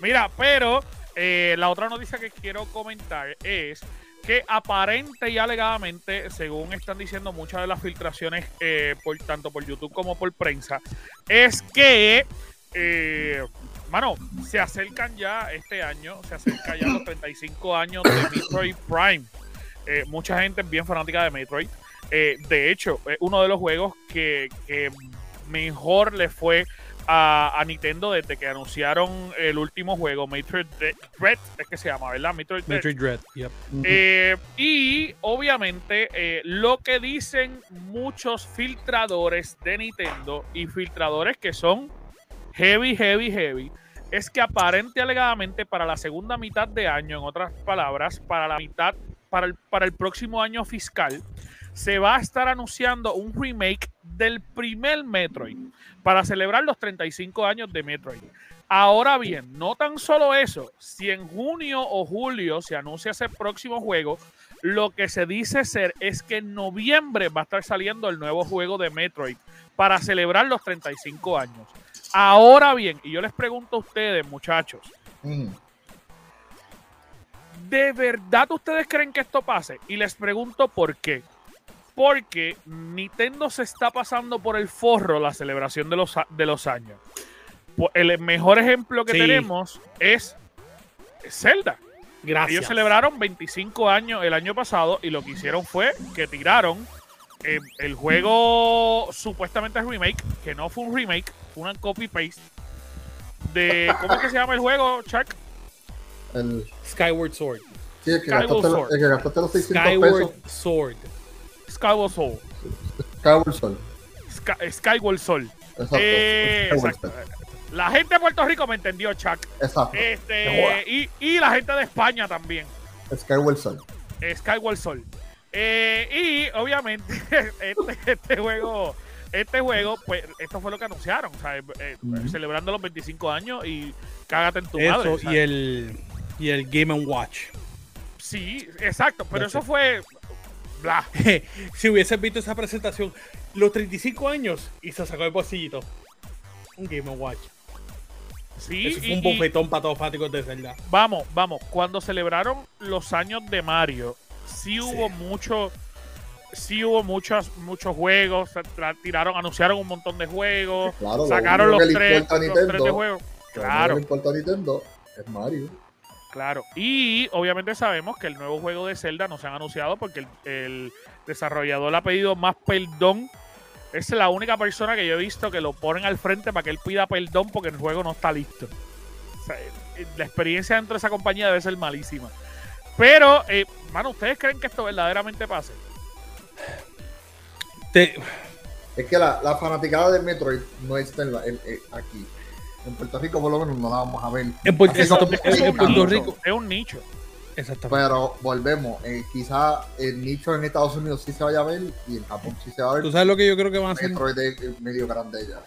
[0.00, 0.80] Mira, pero
[1.14, 3.80] eh, la otra noticia que quiero comentar es
[4.26, 9.64] que aparente y alegadamente, según están diciendo muchas de las filtraciones, eh, por tanto por
[9.64, 10.80] YouTube como por prensa,
[11.28, 12.26] es que,
[12.74, 13.42] eh,
[13.90, 14.14] mano,
[14.46, 19.24] se acercan ya este año, se acercan ya los 35 años de Metroid Prime.
[19.86, 21.68] Eh, mucha gente es bien fanática de Metroid.
[22.10, 24.90] Eh, de hecho, es uno de los juegos que, que
[25.48, 26.66] mejor le fue
[27.06, 30.66] a, a Nintendo desde que anunciaron el último juego, Metroid
[31.18, 32.34] Dread, es que se llama, ¿verdad?
[32.34, 32.76] Metroid Dread.
[32.76, 33.50] Metroid Dread, yep.
[33.84, 41.90] Eh, y obviamente eh, lo que dicen muchos filtradores de Nintendo y filtradores que son
[42.56, 43.70] heavy, heavy, heavy,
[44.10, 48.56] es que aparente alegadamente para la segunda mitad de año, en otras palabras, para la
[48.56, 48.94] mitad,
[49.28, 51.22] para el, para el próximo año fiscal,
[51.74, 55.58] se va a estar anunciando un remake del primer Metroid
[56.02, 58.22] para celebrar los 35 años de Metroid.
[58.68, 63.80] Ahora bien, no tan solo eso, si en junio o julio se anuncia ese próximo
[63.80, 64.18] juego,
[64.62, 68.44] lo que se dice ser es que en noviembre va a estar saliendo el nuevo
[68.44, 69.36] juego de Metroid
[69.76, 71.68] para celebrar los 35 años.
[72.18, 74.80] Ahora bien, y yo les pregunto a ustedes, muchachos,
[75.22, 75.48] Mm.
[77.68, 79.78] ¿de verdad ustedes creen que esto pase?
[79.88, 81.22] Y les pregunto por qué.
[81.94, 86.98] Porque Nintendo se está pasando por el forro la celebración de los, de los años.
[87.92, 89.18] El mejor ejemplo que Sí.
[89.18, 90.36] tenemos es
[91.28, 91.76] Zelda.
[92.22, 92.50] Gracias.
[92.52, 96.86] Ellos celebraron 25 años el año pasado y lo que hicieron fue que tiraron
[97.44, 102.38] eh, el juego supuestamente remake, que no fue un remake, fue una copy-paste
[103.54, 103.90] de...
[104.02, 105.24] ¿Cómo es que se llama el juego, Chuck?
[106.34, 107.60] El, Skyward Sword.
[108.04, 108.92] sí, el que, Skyward gastaste, Sword.
[108.92, 110.52] el que gastaste los 600 Skyward pesos.
[110.52, 110.96] Sword.
[111.70, 112.38] Skyward Soul.
[113.20, 113.76] Skyward Sword.
[114.30, 115.50] Sky- Skyward Soul.
[115.70, 115.96] Exacto.
[115.98, 117.08] Eh, Skyward exacto.
[117.08, 117.72] Sword.
[117.72, 119.38] La gente de Puerto Rico me entendió, Chuck.
[119.62, 119.90] Exacto.
[119.96, 122.66] Este, y, y la gente de España también.
[123.16, 123.80] Skyward Sword.
[124.36, 125.04] Skyward Soul.
[125.52, 127.14] Eh, y obviamente,
[127.60, 128.94] este, este juego,
[129.32, 131.96] este juego, pues, esto fue lo que anunciaron, o sea, eh, eh,
[132.30, 133.94] celebrando los 25 años y
[134.26, 135.14] cágate en tu madre.
[135.14, 135.98] Eso sea, y el
[136.38, 137.38] y el Game Watch.
[138.18, 139.64] Sí, exacto, pero That's eso it.
[139.64, 140.00] fue.
[140.82, 141.06] Bla.
[141.76, 143.12] si hubieses visto esa presentación,
[143.54, 145.80] los 35 años y se sacó el bolsillito.
[146.76, 147.38] Un Game Watch.
[148.58, 150.74] Sí, Eso fue y- un y- bofetón para todos los fanáticos de Zelda.
[150.90, 151.60] vamos, vamos.
[151.70, 155.70] Cuando celebraron los años de Mario, sí hubo mucho.
[156.52, 158.50] Sí hubo muchos, muchos juegos,
[159.02, 162.90] tiraron, anunciaron un montón de juegos, Claro, lo sacaron único los tres, los tres de
[162.90, 163.22] juegos.
[163.22, 163.98] Lo que Claro.
[163.98, 164.82] importa a Nintendo
[165.18, 165.68] es Mario.
[166.32, 170.20] Claro, y obviamente sabemos que el nuevo juego de Zelda no se han anunciado porque
[170.20, 170.92] el, el
[171.26, 173.30] desarrollador le ha pedido más perdón.
[173.92, 176.70] Es la única persona que yo he visto que lo ponen al frente para que
[176.70, 178.66] él pida perdón porque el juego no está listo.
[179.40, 179.56] O sea,
[179.96, 182.28] eh, la experiencia dentro de esa compañía debe ser malísima.
[182.98, 185.72] Pero, eh, mano, ¿ustedes creen que esto verdaderamente pase?
[187.92, 188.14] Te-
[188.96, 192.26] Es que la, la fanaticada de Metroid no está en la- en- en- aquí.
[192.86, 194.46] En Puerto Rico por lo menos no la vamos a ver.
[194.64, 196.36] en Puerto, como- Es en Rico.
[196.44, 196.98] Es un nicho.
[197.56, 198.04] Exactamente.
[198.04, 199.02] Pero volvemos.
[199.04, 202.56] eh, quizá el nicho en Estados Unidos sí se vaya a ver y en Japón
[202.64, 203.02] sí se va a ver.
[203.02, 204.10] ¿Tú sabes lo que yo creo que van a hacer?
[204.10, 205.62] Metroid es medio grande ya.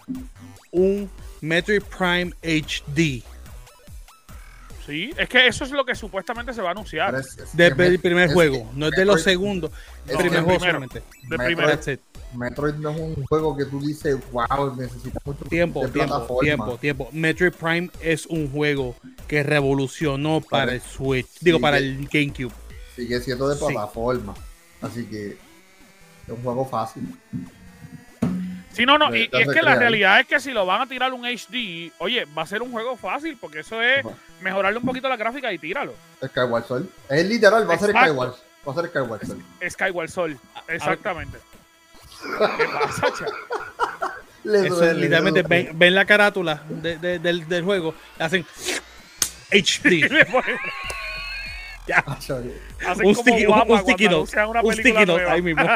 [0.72, 1.10] Un
[1.42, 3.24] Metroid Prime HD.
[4.90, 7.14] Sí, es que eso es lo que supuestamente se va a anunciar.
[7.14, 9.70] Es- es Del primer es juego, que no es de los segundos.
[10.08, 10.60] que primer juego primero.
[10.66, 11.04] solamente.
[11.30, 12.80] De Metroid- primero.
[12.80, 16.42] No es un juego que tú dices, wow, necesitas mucho Tiempo, de tiempo, plataforma.
[16.42, 17.10] tiempo, tiempo.
[17.12, 18.96] Metroid Prime es un juego
[19.28, 21.28] que revolucionó para Para- el Switch.
[21.42, 22.52] Digo, para el GameCube.
[22.96, 23.66] Sigue siendo de Sí.
[23.66, 24.34] plataforma.
[24.82, 25.38] Así que es
[26.30, 27.04] un juego fácil.
[28.80, 31.12] Sí, no, no, y, es que la realidad es que si lo van a tirar
[31.12, 34.06] un HD, oye, va a ser un juego fácil, porque eso es
[34.40, 35.94] mejorarle un poquito la gráfica y tíralo.
[36.26, 36.86] Skyward Sword.
[37.10, 37.90] Es literal, va a ser.
[37.90, 38.36] Skyward.
[38.66, 39.42] Va a ser Skyward Sword.
[39.70, 40.40] Skyward Soul,
[40.70, 41.40] exactamente.
[42.58, 43.26] ¿Qué pasa, cha?
[44.46, 47.94] Le Eso duele, es le literalmente ven, ven la carátula de- de- del, del juego,
[48.18, 48.46] le hacen
[49.52, 50.10] HD.
[52.06, 52.42] Acho,
[52.88, 55.64] hacen un sticky, un, un sticky note, una un sticky note ahí mismo.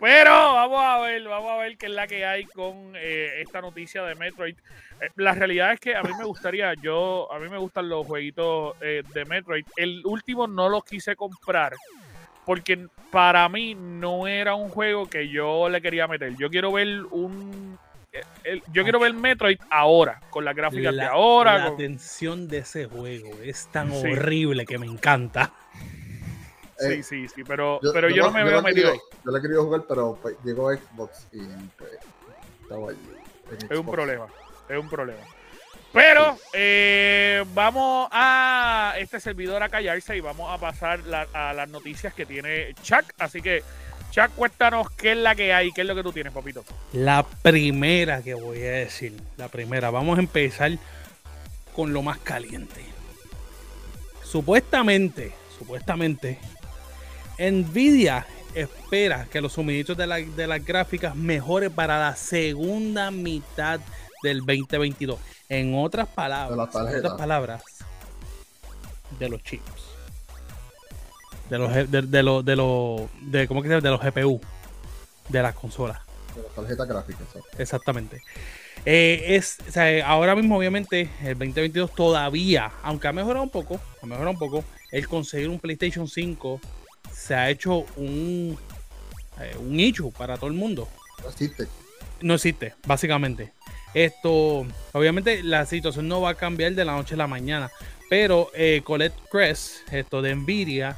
[0.00, 3.60] Pero vamos a ver, vamos a ver qué es la que hay con eh, esta
[3.60, 4.56] noticia de Metroid.
[5.00, 8.06] Eh, la realidad es que a mí me gustaría, yo, a mí me gustan los
[8.06, 9.64] jueguitos eh, de Metroid.
[9.76, 11.74] El último no lo quise comprar
[12.46, 16.34] porque para mí no era un juego que yo le quería meter.
[16.38, 17.78] Yo quiero ver un,
[18.12, 21.58] eh, el- yo quiero ver Metroid ahora, con las gráficas de La, ahora.
[21.58, 24.06] la con- tensión de ese juego es tan Sí.
[24.10, 25.52] horrible que me encanta.
[26.80, 28.98] Sí, Eh, sí, sí, pero yo, pero yo, no me lo veo metido ahí.
[29.24, 31.40] Yo le he querido jugar, pero pues, llegó Xbox y
[31.78, 31.90] pues,
[32.62, 32.98] estaba allí.
[33.70, 34.26] Es un problema,
[34.68, 35.20] es un problema.
[35.92, 41.68] Pero eh, vamos a este servidor a callarse y vamos a pasar la- a las
[41.68, 43.04] noticias que tiene Chuck.
[43.18, 43.64] Así que,
[44.12, 46.64] Chuck, cuéntanos qué es la que hay, qué es lo que tú tienes, papito.
[46.92, 50.70] La primera que voy a decir, la primera, vamos a empezar
[51.74, 52.84] con lo más caliente.
[54.22, 56.38] Supuestamente, supuestamente,
[57.40, 63.80] Nvidia espera que los suministros de, la- de las gráficas mejoren para la segunda mitad
[64.22, 65.18] del 2022.
[65.48, 67.04] En otras palabras, De las en tarjetas.
[67.12, 67.62] otras palabras,
[69.18, 69.64] de los chips.
[71.48, 73.82] De los, de, de los, de los, de, ¿cómo que se llama?
[73.82, 74.40] De los GPU,
[75.28, 75.98] de las consolas.
[76.36, 77.46] De la tarjeta gráfica, ¿sabes?
[77.58, 78.22] Exactamente.
[78.86, 83.80] Eh, es, o sea, ahora mismo, obviamente, el 2022 todavía, aunque ha mejorado un poco,
[84.00, 86.60] ha mejorado un poco, el conseguir un PlayStation 5
[87.20, 88.56] se ha hecho un,
[89.40, 90.88] eh, un issue para todo el mundo.
[91.22, 91.68] No existe.
[92.22, 93.52] No existe, básicamente.
[93.92, 97.70] Esto, obviamente, la situación no va a cambiar de la noche a la mañana,
[98.08, 100.96] pero eh, Colette Crest, esto de Nvidia,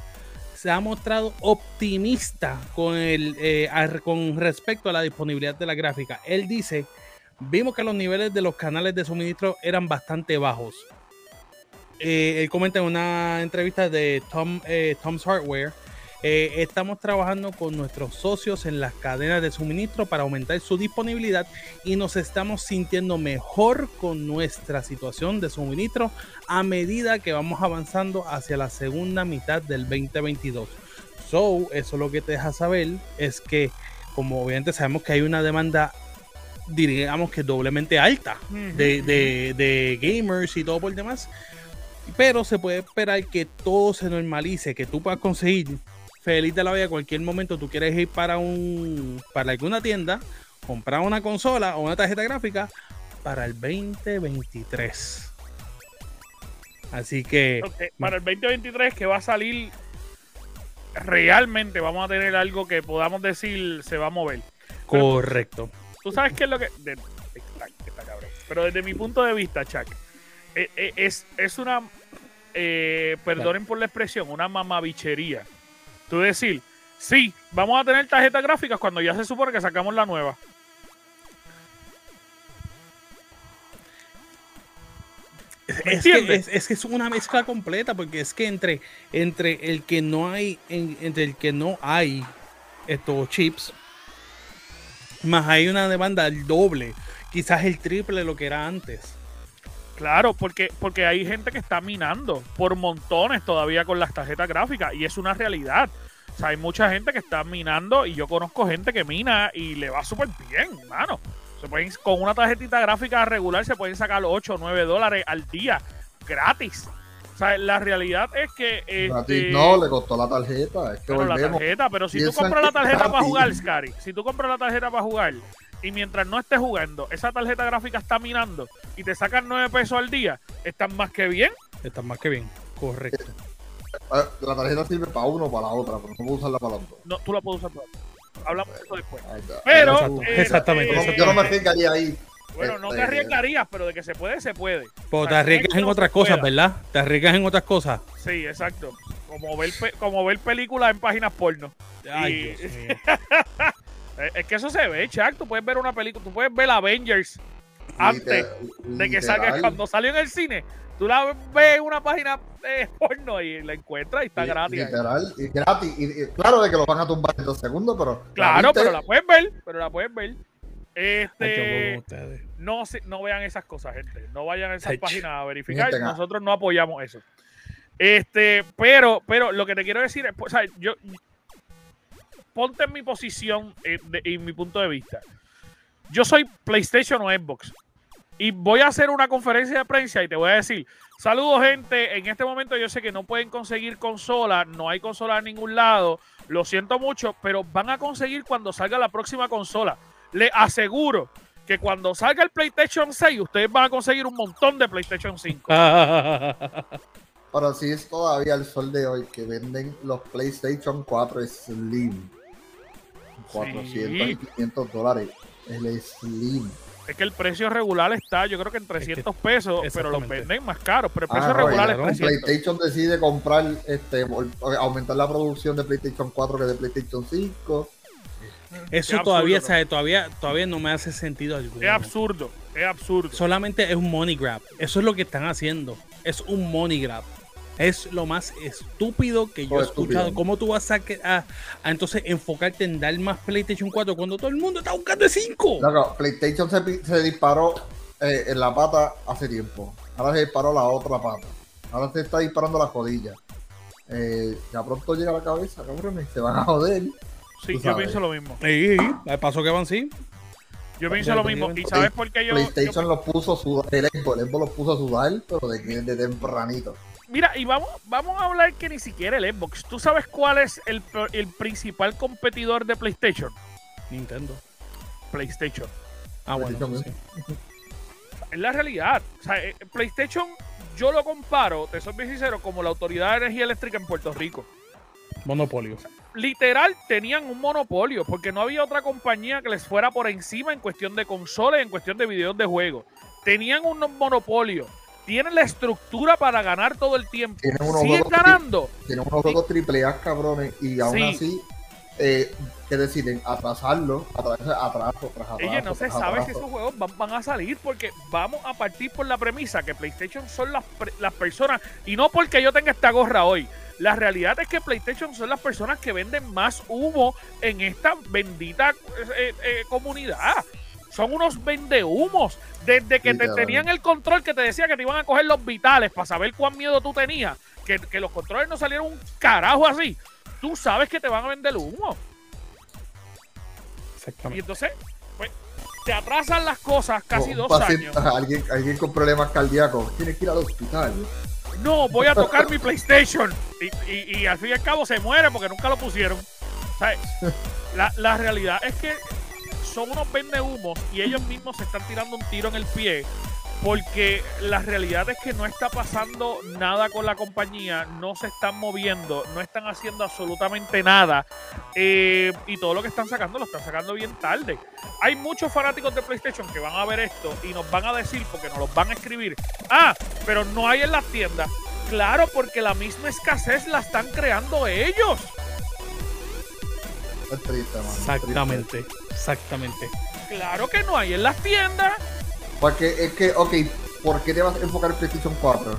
[0.55, 3.69] se ha mostrado optimista con, el, eh,
[4.03, 6.21] con respecto a la disponibilidad de la gráfica.
[6.25, 6.85] Él dice,
[7.39, 10.73] vimos que los niveles de los canales de suministro eran bastante bajos.
[11.99, 14.61] Eh, él comenta en una entrevista de Tom,
[15.01, 15.73] Tom's Hardware,
[16.23, 21.45] eh, estamos trabajando con nuestros socios en las cadenas de suministro para aumentar su disponibilidad
[21.83, 26.11] y nos estamos sintiendo mejor con nuestra situación de suministro
[26.47, 30.69] a medida que vamos avanzando hacia la segunda mitad del 2022.
[31.29, 33.69] So, eso lo que te deja saber es que,
[34.15, 35.91] como obviamente sabemos que hay una demanda,
[36.67, 38.37] digamos que doblemente alta
[38.77, 41.27] de, de- de gamers y todo por demás,
[42.15, 45.77] pero se puede esperar que todo se normalice, que tú puedas conseguir
[46.23, 50.19] feliz de la vida cualquier momento tú quieres ir para un para alguna tienda,
[50.65, 52.69] comprar una consola o una tarjeta gráfica
[53.23, 55.31] para el 2023.
[56.91, 57.61] Así que
[57.99, 59.71] Para el 2023 que va a salir,
[60.93, 64.41] realmente vamos a tener algo que podamos decir se va a mover.
[64.85, 65.69] correcto.
[66.03, 66.67] Tú sabes qué es lo que...
[66.79, 66.91] de-
[67.33, 68.29] está, está cabrón.
[68.49, 69.87] Pero desde mi punto de vista, Chuck,
[70.53, 71.81] eh, eh, es, es una...
[72.53, 75.43] eh, perdonen por la expresión, una mamabichería.
[76.13, 76.61] Tú decir,
[76.99, 80.37] sí, vamos a tener tarjetas gráficas cuando ya se supone que sacamos la nueva.
[85.67, 88.79] Es ¿Me que, es que es una mezcla completa porque es que entre,
[89.11, 92.23] entre el que no hay en- entre el que no hay
[92.85, 93.73] estos chips
[95.23, 96.93] más hay una demanda al doble
[97.31, 99.15] quizás el triple de lo que era antes
[99.95, 104.93] Claro, porque, porque hay gente que está minando por montones todavía con las tarjetas gráficas
[104.95, 105.87] y es una realidad.
[106.33, 109.75] O sea, hay mucha gente que está minando y yo conozco gente que mina y
[109.75, 111.19] le va súper bien, mano.
[111.61, 115.47] Se pueden, con una tarjetita gráfica regular se pueden sacar 8 o 9 dólares al
[115.47, 115.79] día
[116.27, 116.89] gratis.
[117.33, 118.83] O sea, la realidad es que...
[119.09, 120.93] Gratis este, no, le costó la tarjeta.
[120.93, 124.13] Es que pero la tarjeta, pero si tú compras la tarjeta para jugar, Scary, si
[124.13, 125.33] tú compras la tarjeta para jugar
[125.81, 128.67] y mientras no estés jugando, esa tarjeta gráfica está minando
[128.97, 131.51] y te sacan 9 pesos al día, están más que bien.
[131.83, 133.52] está más que bien correcto
[134.41, 136.77] La tarjeta sirve para uno o para la otra, pero no puedo usarla para la
[136.77, 136.97] otra.
[137.05, 137.87] No, tú la puedes usar para
[138.49, 139.23] Hablamos de eso después.
[139.63, 142.17] Pero, Exacto, eh, exactamente, eh, yo no me arriesgaría ahí.
[142.55, 144.85] Bueno, no te Este, arriesgarías, pero de que se puede, se puede.
[145.09, 146.51] pero O te sea, arriesgas es que en no otras cosas pueda.
[146.51, 148.91] verdad te arriesgas en otras cosas Sí, exacto.
[149.27, 151.71] Como ver, pe- como ver películas en páginas porno.
[152.11, 152.95] ay Y- Dios mío.
[154.17, 155.35] Eh, Es que eso se ve, Chuck.
[155.37, 157.39] Tú puedes ver una película, tú puedes ver Avengers
[157.97, 159.59] antes literal- de que salga.
[159.59, 160.63] Cuando salió en el cine,
[160.97, 164.79] tú la ves en una página de porno y la encuentras y está gratis.
[164.79, 165.93] Literal, y gratis.
[165.99, 168.23] Y, y claro de que lo van a tumbar en dos segundos, pero.
[168.33, 170.35] Claro, pero la puedes ver, pero la puedes ver.
[170.95, 172.41] Ay, Este, ustedes.
[172.57, 174.27] no, se- no vean esas cosas, gente.
[174.31, 175.91] No vayan a esas páginas a verificar.
[175.99, 177.19] Nosotros no apoyamos eso.
[177.97, 180.93] Este, pero, pero lo que te quiero decir es, pues, o sea, yo
[182.53, 185.19] ponte en mi posición eh, en mi punto de vista.
[186.11, 187.73] Yo soy PlayStation o Xbox.
[188.43, 190.85] Y voy a hacer una conferencia de prensa y te voy a decir,
[191.17, 195.37] saludos gente, en este momento yo sé que no pueden conseguir consola, no hay consola
[195.37, 199.97] en ningún lado, lo siento mucho, pero van a conseguir cuando salga la próxima consola.
[200.33, 201.29] Le aseguro
[201.65, 205.63] que cuando salga el PlayStation 6, ustedes van a conseguir un montón de PlayStation 5.
[207.53, 212.29] Pero sí es todavía el sol de hoy que venden los PlayStation 4 Slim.
[213.53, 215.29] 400 y 500 dólares.
[215.69, 216.69] El Slim.
[217.07, 220.63] Es que el precio regular está, yo creo que en 300 pesos, pero los venden
[220.65, 221.11] más caros.
[221.13, 222.19] Pero el Ah, precio no, regular es 300.
[222.43, 224.25] PlayStation decide comprar, este,
[224.79, 227.89] aumentar la producción de PlayStation 4 que de PlayStation 5.
[228.89, 229.85] Eso todavía, absurdo, ¿sabe?
[229.85, 231.81] todavía, todavía no me hace sentido alguno.
[231.83, 232.49] Es absurdo.
[232.73, 233.29] Es absurdo.
[233.35, 234.61] Solamente es un money grab.
[234.79, 235.95] Eso es lo que están haciendo.
[236.23, 237.23] Es un money grab.
[237.77, 240.33] Es lo más estúpido que yo he escuchado.
[240.33, 241.45] ¿Cómo tú vas a, a,
[241.83, 245.31] a, entonces enfocarte en dar más PlayStation 4 cuando todo el mundo está buscando el
[245.31, 245.79] 5?
[245.79, 247.73] Claro, PlayStation se, se disparó
[248.19, 249.93] eh, en la pata hace tiempo.
[250.17, 251.47] Ahora se disparó la otra pata.
[251.91, 253.33] Ahora se está disparando la jodilla.
[254.09, 257.03] Eh, ya pronto llega la cabeza, cabrones, se van a joder.
[257.65, 258.57] Sí, yo pienso lo mismo.
[258.61, 260.09] Sí, el paso que van sí.
[260.99, 261.71] Yo pienso lo mismo.
[261.75, 262.53] ¿Y sabes por qué yo.?
[262.53, 263.85] PlayStation los puso a sudar.
[263.91, 266.95] El Xbox, los puso a sudar, pero de, de tempranito.
[267.33, 269.83] Mira, y vamos, vamos a hablar que ni siquiera el Xbox.
[269.85, 273.51] ¿Tú sabes cuál es el, el principal competidor de PlayStation?
[274.11, 274.55] Nintendo.
[275.31, 275.87] PlayStation.
[276.45, 276.77] Ah, bueno.
[276.95, 277.11] Sí.
[278.51, 279.23] Es la realidad.
[279.39, 280.47] O sea, eh, PlayStation,
[280.95, 284.31] yo lo comparo, te soy bien sincero, como la Autoridad de Energía Eléctrica en Puerto
[284.31, 284.63] Rico.
[285.45, 285.97] Monopolio.
[286.35, 290.79] Literal, tenían un monopolio, porque no había otra compañía que les fuera por encima en
[290.79, 293.07] cuestión de consolas, en cuestión de videos de juego.
[293.43, 294.87] Tenían un monopolio
[295.25, 297.59] tienen la estructura para ganar todo el tiempo.
[298.01, 298.89] Siguen ganando.
[299.07, 301.61] Tienen unos juegos triple A, cabrones, y aún así,
[302.19, 302.53] eh,
[302.89, 307.41] que deciden atrasarlo, atraso, atraso, atraso Oye, no se sabe si esos juegos van, a
[307.41, 310.83] salir, porque vamos a partir por la premisa que PlayStation son las,
[311.19, 313.67] las personas, y no porque yo tenga esta gorra hoy.
[313.99, 318.91] La realidad es que PlayStation son las personas que venden más humo en esta bendita
[319.37, 320.63] eh, eh, comunidad
[321.13, 322.57] son unos vendehumos.
[322.85, 325.63] Desde que te tenían el control que te decía que te iban a coger los
[325.63, 330.17] vitales para saber cuán miedo tú tenías, que, los controles no salieron un carajo así,
[330.59, 332.17] tú sabes que te van a vender humo.
[334.17, 334.57] Exactamente.
[334.57, 334.91] Y entonces,
[335.37, 335.51] pues,
[336.05, 338.15] te atrasan las cosas casi dos años.
[338.17, 341.13] Alguien, alguien con problemas cardíacos tiene que ir al hospital.
[341.81, 343.53] No, voy a tocar mi PlayStation.
[344.07, 346.37] Y, y, al fin y al cabo se muere porque nunca lo pusieron.
[347.95, 349.13] La, la realidad es que
[349.93, 353.25] son unos vendehumos y ellos mismos se están tirando un tiro en el pie
[353.83, 358.75] porque la realidad es que no está pasando nada con la compañía, no se están
[358.75, 361.45] moviendo, no están haciendo absolutamente nada
[361.93, 364.79] eh, y todo lo que están sacando lo están sacando bien tarde.
[365.21, 368.45] Hay muchos fanáticos de PlayStation que van a ver esto y nos van a decir,
[368.51, 369.55] porque nos los van a escribir,
[369.89, 371.69] ah, pero no hay en las tiendas.
[372.09, 375.39] Claro, porque la misma escasez la están creando ellos.
[377.53, 380.09] Exactamente, exactamente.
[380.49, 382.13] Claro que no hay en las tiendas.
[382.79, 383.73] Porque es que, ok,
[384.23, 385.97] ¿por qué te vas a enfocar en PlayStation 4?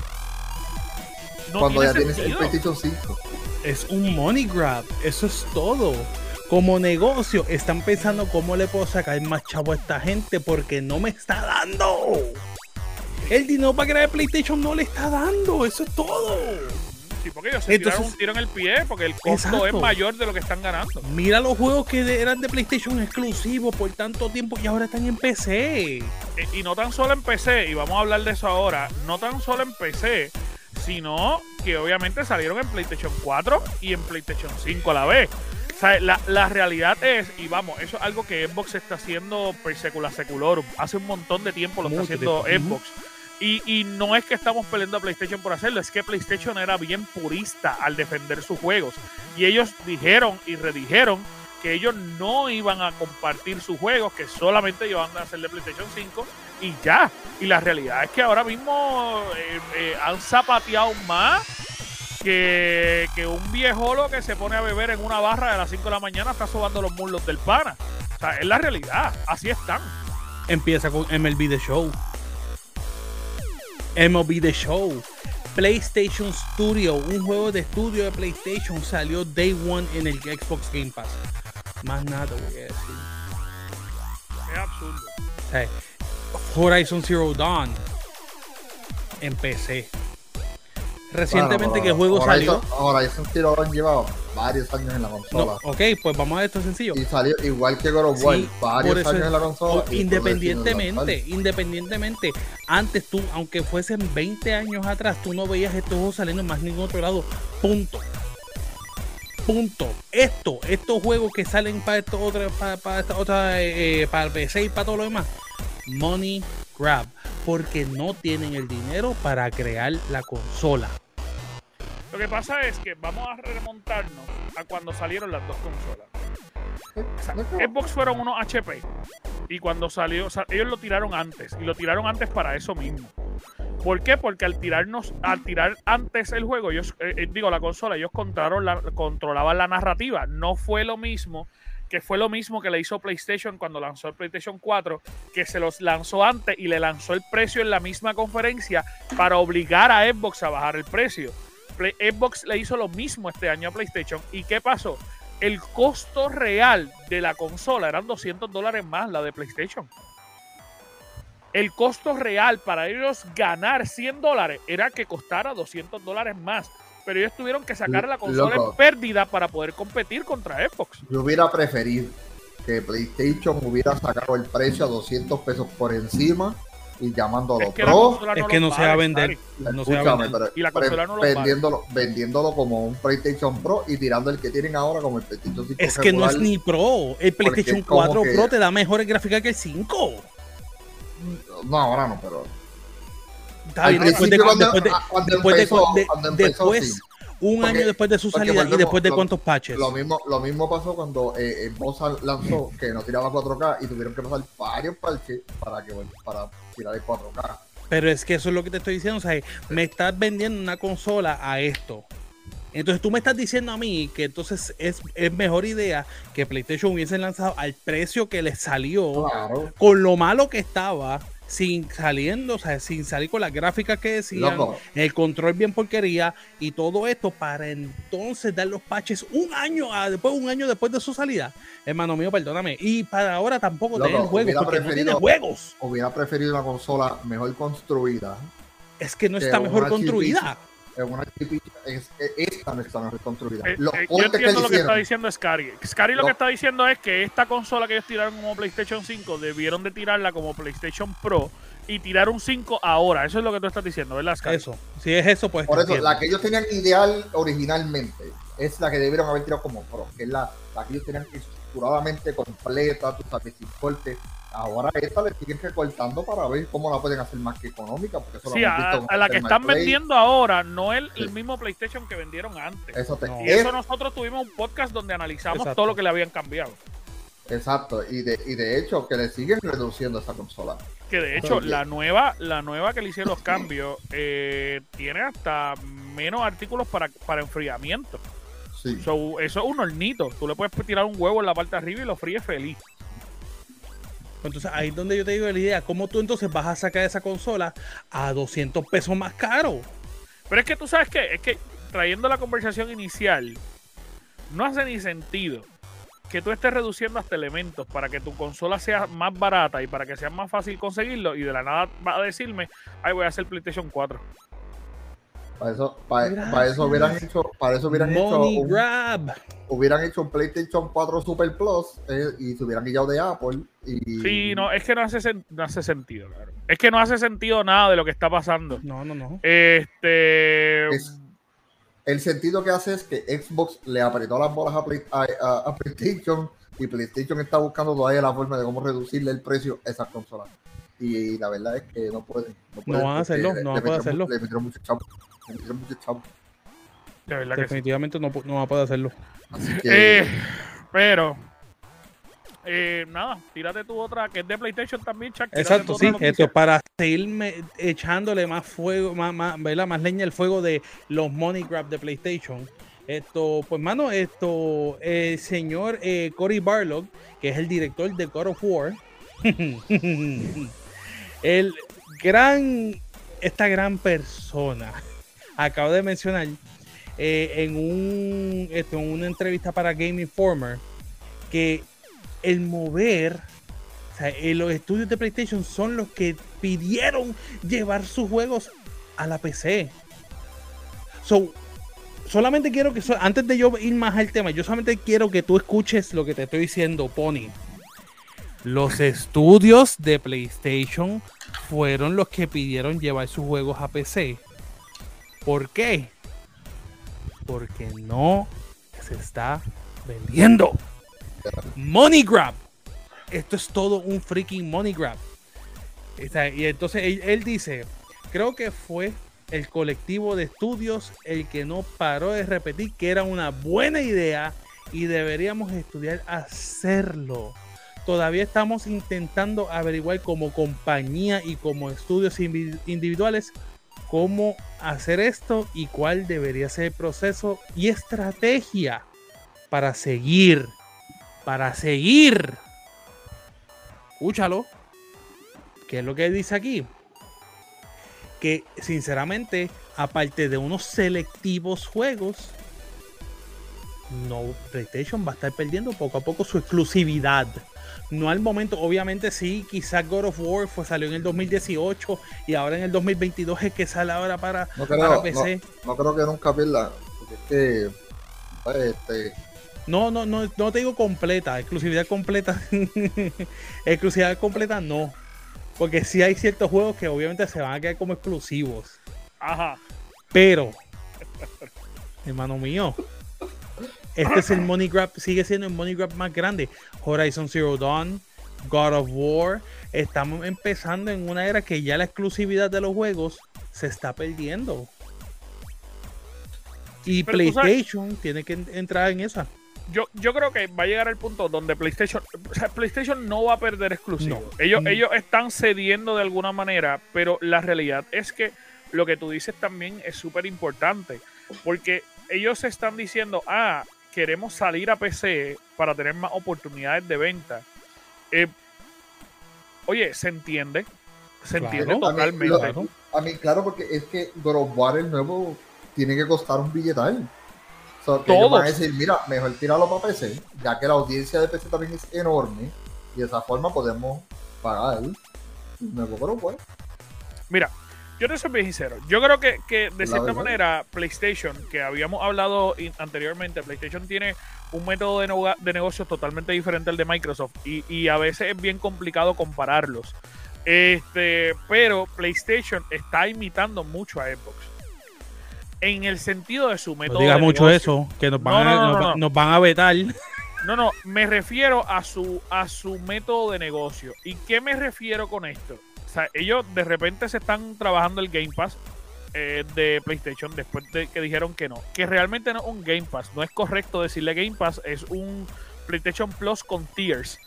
[1.58, 3.18] cuando ya tienes el PlayStation 5.
[3.62, 5.94] Es un money grab, eso es todo.
[6.50, 11.00] Como negocio, están pensando cómo le puedo sacar más chavo a esta gente porque no
[11.00, 12.18] me está dando.
[13.30, 16.38] El dinero para crear PlayStation no le está dando, eso es todo
[17.30, 20.26] porque ellos se tiraron un tiro en el pie porque el costo es mayor de
[20.26, 21.02] lo que están ganando.
[21.12, 25.16] Mira los juegos que eran de PlayStation exclusivos por tanto tiempo y ahora están en
[25.16, 26.02] PC.
[26.52, 29.40] Y, no tan solo en PC, y vamos a hablar de eso ahora, no tan
[29.40, 30.30] solo en PC,
[30.84, 35.30] sino que obviamente salieron en PlayStation 4 y en PlayStation 5 a la vez.
[35.74, 39.76] O sea, la, realidad es, y vamos, eso es algo que Xbox está haciendo per
[39.76, 40.64] secula seculorum.
[40.78, 42.82] Hace un montón de tiempo lo está haciendo Xbox.
[43.40, 47.04] Y, no es que estamos peleando a PlayStation por hacerlo, es que PlayStation era bien
[47.04, 48.94] purista al defender sus juegos.
[49.36, 51.20] Y ellos dijeron y redijeron
[51.62, 55.86] que ellos no iban a compartir sus juegos, que solamente iban a hacer de PlayStation
[55.94, 56.26] 5
[56.60, 57.10] y ya.
[57.40, 61.42] Y la realidad es que ahora mismo eh, eh, han zapateado más
[62.22, 65.84] que, que un viejolo que se pone a beber en una barra de las 5
[65.84, 67.76] de la mañana está sobando los muslos del pana.
[68.16, 69.82] O sea, es la realidad, así están.
[70.48, 71.90] Empieza con MLB The Show.
[73.96, 75.02] MLB The Show.
[75.54, 80.90] PlayStation Studio, un juego de estudio de PlayStation salió Day One en el Xbox Game
[80.90, 81.06] Pass.
[81.84, 82.74] Más nada voy a decir.
[84.52, 85.00] Es absurdo.
[86.56, 87.70] Horizon Zero Dawn
[89.20, 89.88] en PC.
[91.14, 92.60] Recientemente que el juego salió.
[92.76, 95.58] Horizon Zero Dawn lleva varios años en la consola.
[95.62, 96.94] ok, pues vamos a esto sencillo.
[96.96, 99.84] Y salió igual que God of War, varios años en la consola.
[99.92, 102.32] independientemente, independientemente,
[102.66, 106.60] antes tú, aunque fuesen 20 años atrás, tú no veías estos juegos saliendo en más
[106.60, 107.24] ningún otro lado.
[107.62, 108.00] Punto.
[109.46, 109.86] Punto.
[110.10, 114.24] Esto, estos juegos que salen para esto otra, para, para esta otra, eh, eh, para
[114.24, 115.26] el PC y para todo lo demás.
[115.86, 116.42] Money
[116.76, 117.06] grab.
[117.46, 120.88] Porque no tienen el dinero para crear la consola.
[122.14, 124.24] Lo que pasa es que vamos a remontarnos
[124.56, 126.06] a cuando salieron las dos consolas.
[127.58, 128.80] Xbox fueron unos HP.
[129.48, 131.56] Y cuando salió, ellos lo tiraron antes.
[131.60, 133.08] Y lo tiraron antes para eso mismo.
[133.82, 134.16] ¿Por qué?
[134.16, 138.12] Porque al tirarnos, al tirar antes el juego, ellos, eh, eh, digo, la consola, ellos
[138.12, 140.28] controlaron la, controlaban la narrativa.
[140.28, 141.48] No fue lo mismo
[141.88, 145.02] que fue lo mismo que le hizo PlayStation cuando lanzó el PlayStation 4,
[145.34, 148.84] que se los lanzó antes y le lanzó el precio en la misma conferencia
[149.16, 151.32] para obligar a Xbox a bajar el precio.
[151.76, 154.20] Xbox le hizo lo mismo este año a PlayStation.
[154.32, 154.98] ¿Y qué pasó?
[155.40, 159.88] El costo real de la consola eran 200 dólares más la de PlayStation.
[161.52, 166.70] El costo real para ellos ganar 100 dólares era que costara 200 dólares más
[167.04, 171.00] pero ellos tuvieron que sacar la consola en pérdida para poder competir contra Xbox.
[171.10, 172.10] Yo hubiera preferido
[172.64, 176.54] que PlayStation hubiera sacado el precio a 200 pesos por encima
[177.00, 178.18] y llamándolo es que Pro.
[178.20, 179.38] No es que no se va a vender.
[179.58, 180.52] No se va a vender.
[180.54, 184.50] y la consola no lo vendiéndolo, vendiéndolo como un PlayStation Pro y tirando el que
[184.50, 185.74] tienen ahora como el PlayStation 5.
[185.78, 187.16] Es que no es ni Pro.
[187.18, 190.14] El PlayStation 4 Pro te da mejores gráficas que el 5.
[191.64, 192.44] No, ahora no, pero
[193.74, 197.00] después de, después,
[197.44, 199.78] un año después de su salida y después de cuántos patches.
[199.78, 201.72] Lo mismo, lo mismo pasó cuando eh,
[202.22, 205.92] lanzó que no tiraba 4K y tuvieron que pasar varios parches para que
[206.24, 207.58] para tirar el 4K.
[207.88, 209.38] Pero es que eso es lo que te estoy diciendo, o sea,
[209.68, 212.04] me estás vendiendo una consola a esto.
[212.72, 216.92] Entonces tú me estás diciendo a mí que entonces es, es mejor idea que PlayStation
[216.92, 219.26] hubiese lanzado al precio que le salió,
[219.78, 221.20] con lo malo que estaba,
[221.54, 224.58] sin saliendo, o sea, sin salir con las gráficas que decían,
[224.94, 230.34] el control bien porquería y todo esto para entonces dar los patches un año, después
[230.34, 231.52] un año después de su salida.
[231.86, 232.76] Hermano mío, perdóname.
[232.80, 235.76] Y para ahora tampoco tener juegos, porque no tiene juegos.
[235.80, 238.36] Hubiera preferido una consola mejor construida.
[238.98, 240.58] Es que no está mejor construida
[240.96, 241.24] es una
[241.86, 243.08] es, esta no está.
[243.08, 243.10] Eh,
[243.66, 245.72] eh, yo entiendo lo que está diciendo Scary.
[245.84, 249.38] Scary lo, que está diciendo es que esta consola que ellos tiraron como PlayStation 5
[249.38, 251.50] debieron de tirarla como PlayStation Pro
[251.86, 253.24] y tirar un 5 ahora.
[253.26, 254.56] Eso es lo que tú estás diciendo, ¿verdad, Scary?
[254.56, 254.78] Eso.
[255.02, 255.66] Si es eso, pues.
[255.66, 259.82] Por eso, la que ellos tenían ideal originalmente es la que debieron haber tirado como
[259.82, 264.16] Pro, que es la, la que ellos tenían estructuradamente completa, tu sabes, sin corte
[264.54, 268.20] ahora esta le siguen recortando para ver cómo la pueden hacer más que económica.
[268.20, 272.14] Porque eso sí, a, la que están vendiendo ahora no es el, mismo PlayStation que
[272.14, 272.96] vendieron antes.
[272.96, 276.72] Eso Y eso nosotros tuvimos un podcast donde analizamos todo lo que le habían cambiado.
[277.50, 280.78] Exacto, y de, y de hecho que le siguen reduciendo esa consola.
[281.10, 285.74] Que de hecho la nueva, la nueva que le hicieron los cambios eh, tiene hasta
[286.14, 288.18] menos artículos para, para enfriamiento.
[288.84, 288.98] Sí.
[289.00, 290.30] eso es un hornito.
[290.38, 292.76] Tú le puedes tirar un huevo en la parte de arriba y lo fríes feliz.
[294.44, 297.04] Entonces ahí es donde yo te digo la idea, ¿cómo tú entonces vas a sacar
[297.04, 297.72] esa consola
[298.10, 299.80] a 200 pesos más caro?
[300.48, 301.58] Pero es que tú sabes que, es que
[301.90, 303.56] trayendo la conversación inicial,
[304.52, 305.62] no hace ni sentido
[306.30, 310.04] que tú estés reduciendo hasta elementos para que tu consola sea más barata y para
[310.04, 312.68] que sea más fácil conseguirlo y de la nada va a decirme,
[313.02, 314.20] ay voy a hacer PlayStation 4.
[315.58, 319.32] Para eso, para, eso hubieran hecho, para eso hubieran hecho un,
[319.68, 323.60] hubieran hecho un PlayStation 4 Super Plus eh, y se hubieran guiado de Apple.
[323.86, 324.20] Y...
[324.20, 326.52] Sí, no, es que no hace, no hace sentido, claro.
[326.66, 328.80] Es que no hace sentido nada de lo que está pasando.
[328.82, 329.38] No, no, no.
[329.42, 330.88] Este.
[332.04, 337.40] el sentido que hace es que Xbox le apretó las bolas a, PlayStation y PlayStation
[337.40, 340.48] está buscando todavía la forma de cómo reducirle el precio a esas consolas.
[340.98, 342.54] Y la verdad es que no pueden.
[342.86, 344.26] No, van a hacerlo, no van a poder hacerlo.
[344.28, 345.00] Le metieron mucho chavo.
[347.26, 349.10] Definitivamente no, no va a poder hacerlo.
[349.84, 350.26] Eh,
[350.92, 351.36] pero,
[352.64, 355.48] eh, nada, tírate tu otra que es de PlayStation también, Chuck.
[355.52, 360.82] Exacto, sí, esto para seguir echándole más fuego, más, más, más leña al fuego de
[361.08, 362.68] los money grab de PlayStation.
[363.06, 367.06] Esto, pues, mano, esto, el señor eh, Cory Barlog,
[367.40, 368.94] que es el director de God of War,
[371.42, 371.74] el
[372.22, 372.94] gran,
[373.40, 374.92] esta gran persona
[375.56, 376.48] acabo de mencionar
[377.18, 380.78] eh, en, una entrevista para Game Informer
[381.50, 381.82] que
[382.42, 383.40] el mover,
[384.20, 387.34] eh, los estudios de PlayStation son los que pidieron
[387.66, 388.70] llevar sus juegos
[389.16, 389.90] a la PC.
[391.24, 391.54] So,
[392.28, 395.56] solamente quiero que, antes de yo ir más al tema, yo solamente quiero que tú
[395.56, 397.48] escuches lo que te estoy diciendo, Pony.
[398.64, 401.22] Los estudios de PlayStation
[401.68, 404.38] fueron los que pidieron llevar sus juegos a PC.
[405.44, 406.08] ¿Por qué?
[407.46, 408.48] Porque no
[409.02, 409.60] se está
[410.06, 410.72] vendiendo.
[411.76, 412.54] Money grab.
[413.30, 415.16] Esto es todo un freaking money grab.
[416.54, 417.84] Y entonces él, dice,
[418.32, 419.12] creo que fue
[419.50, 424.54] el colectivo de estudios el que no paró de repetir que era una buena idea
[424.92, 427.52] y deberíamos estudiar hacerlo.
[428.06, 433.52] Todavía estamos intentando averiguar como compañía y como estudios individuales
[434.14, 439.02] cómo hacer esto y cuál debería ser el proceso y estrategia
[439.70, 440.68] para seguir.
[441.44, 442.54] para seguir.
[444.12, 444.66] Escúchalo.
[445.88, 446.86] ¿Qué es lo que dice aquí?
[448.40, 452.36] Que sinceramente, aparte de unos selectivos juegos,
[454.28, 457.46] no PlayStation va a estar perdiendo poco a poco su exclusividad.
[458.10, 462.54] No al momento, obviamente sí, quizás God of War fue, salió en el 2018 y
[462.54, 465.60] ahora en el 2022 es que sale ahora para, No creo, para no, PC.
[465.84, 466.92] no creo que nunca pierda.
[467.18, 468.88] Porque es que.
[468.88, 469.32] Este,
[469.86, 472.60] No, no, no, no te digo completa, exclusividad completa.
[473.86, 475.12] exclusividad completa no.
[475.78, 479.00] Porque sí hay ciertos juegos que obviamente se van a quedar como exclusivos.
[479.40, 479.76] Ajá.
[480.32, 480.70] Pero,
[482.26, 482.94] hermano mío,
[484.16, 486.68] este es el money grab, sigue siendo el money grab más grande.
[487.04, 488.20] Horizon Zero Dawn,
[488.68, 489.60] God of War.
[489.92, 493.38] Estamos empezando en una era que ya la exclusividad de los juegos
[493.72, 494.88] se está perdiendo.
[497.04, 499.46] Y Pero PlayStation tiene que en- entrar en esa.
[499.92, 503.44] Yo, yo creo que va a llegar el punto donde PlayStation, o sea, PlayStation no
[503.44, 504.40] va a perder exclusivos.
[504.40, 504.50] No.
[504.64, 504.86] Ellos, Mm.
[504.88, 508.52] ellos están cediendo de alguna manera, pero la realidad es que
[508.92, 511.20] lo que tú dices también es súper importante,
[511.64, 513.84] porque ellos están diciendo, ah,
[514.14, 517.60] queremos salir a PC para tener más oportunidades de venta.
[518.30, 518.46] Eh,
[519.86, 520.86] oye, se entiende,
[521.42, 521.64] se Claro.
[521.66, 522.46] entiende A mí, totalmente.
[522.46, 525.56] lo- a mí, claro, porque es que God el nuevo,
[525.94, 527.28] tiene que costar un billetal.
[528.00, 530.94] O sea, que ellos van a decir, mira, mejor tirarlo para PC, ya que la
[530.94, 532.70] audiencia de PC también es enorme.
[533.16, 534.20] Y de esa forma podemos
[534.62, 535.16] pagar el
[535.80, 536.56] nuevo War.
[537.48, 537.70] Mira,
[538.20, 538.96] yo te soy bien sincero.
[539.08, 540.34] Yo creo que, que de La cierta verdad.
[540.34, 544.34] manera PlayStation, que habíamos hablado anteriormente, PlayStation tiene
[544.72, 548.50] un método de, noga- de negocio totalmente diferente al de Microsoft y, y a veces
[548.52, 550.14] es bien complicado compararlos.
[550.64, 554.56] Este, pero PlayStation está imitando mucho a Xbox.
[555.80, 558.06] En el sentido de su método No digas de mucho negocio.
[558.06, 559.16] eso, que nos No, van, a, no, no, no, no.
[559.16, 559.94] nos van a vetar.
[560.66, 564.14] No, no, me refiero a su, a su método de negocio.
[564.24, 565.78] ¿Y qué me refiero con esto?
[566.14, 568.76] Sea, ellos de repente se están trabajando el Game Pass
[569.32, 571.82] eh, de PlayStation después de que dijeron que no.
[571.92, 573.32] Que realmente no es un Game Pass.
[573.34, 575.46] No es correcto decirle Game Pass, es un
[575.86, 577.38] PlayStation Plus con tiers.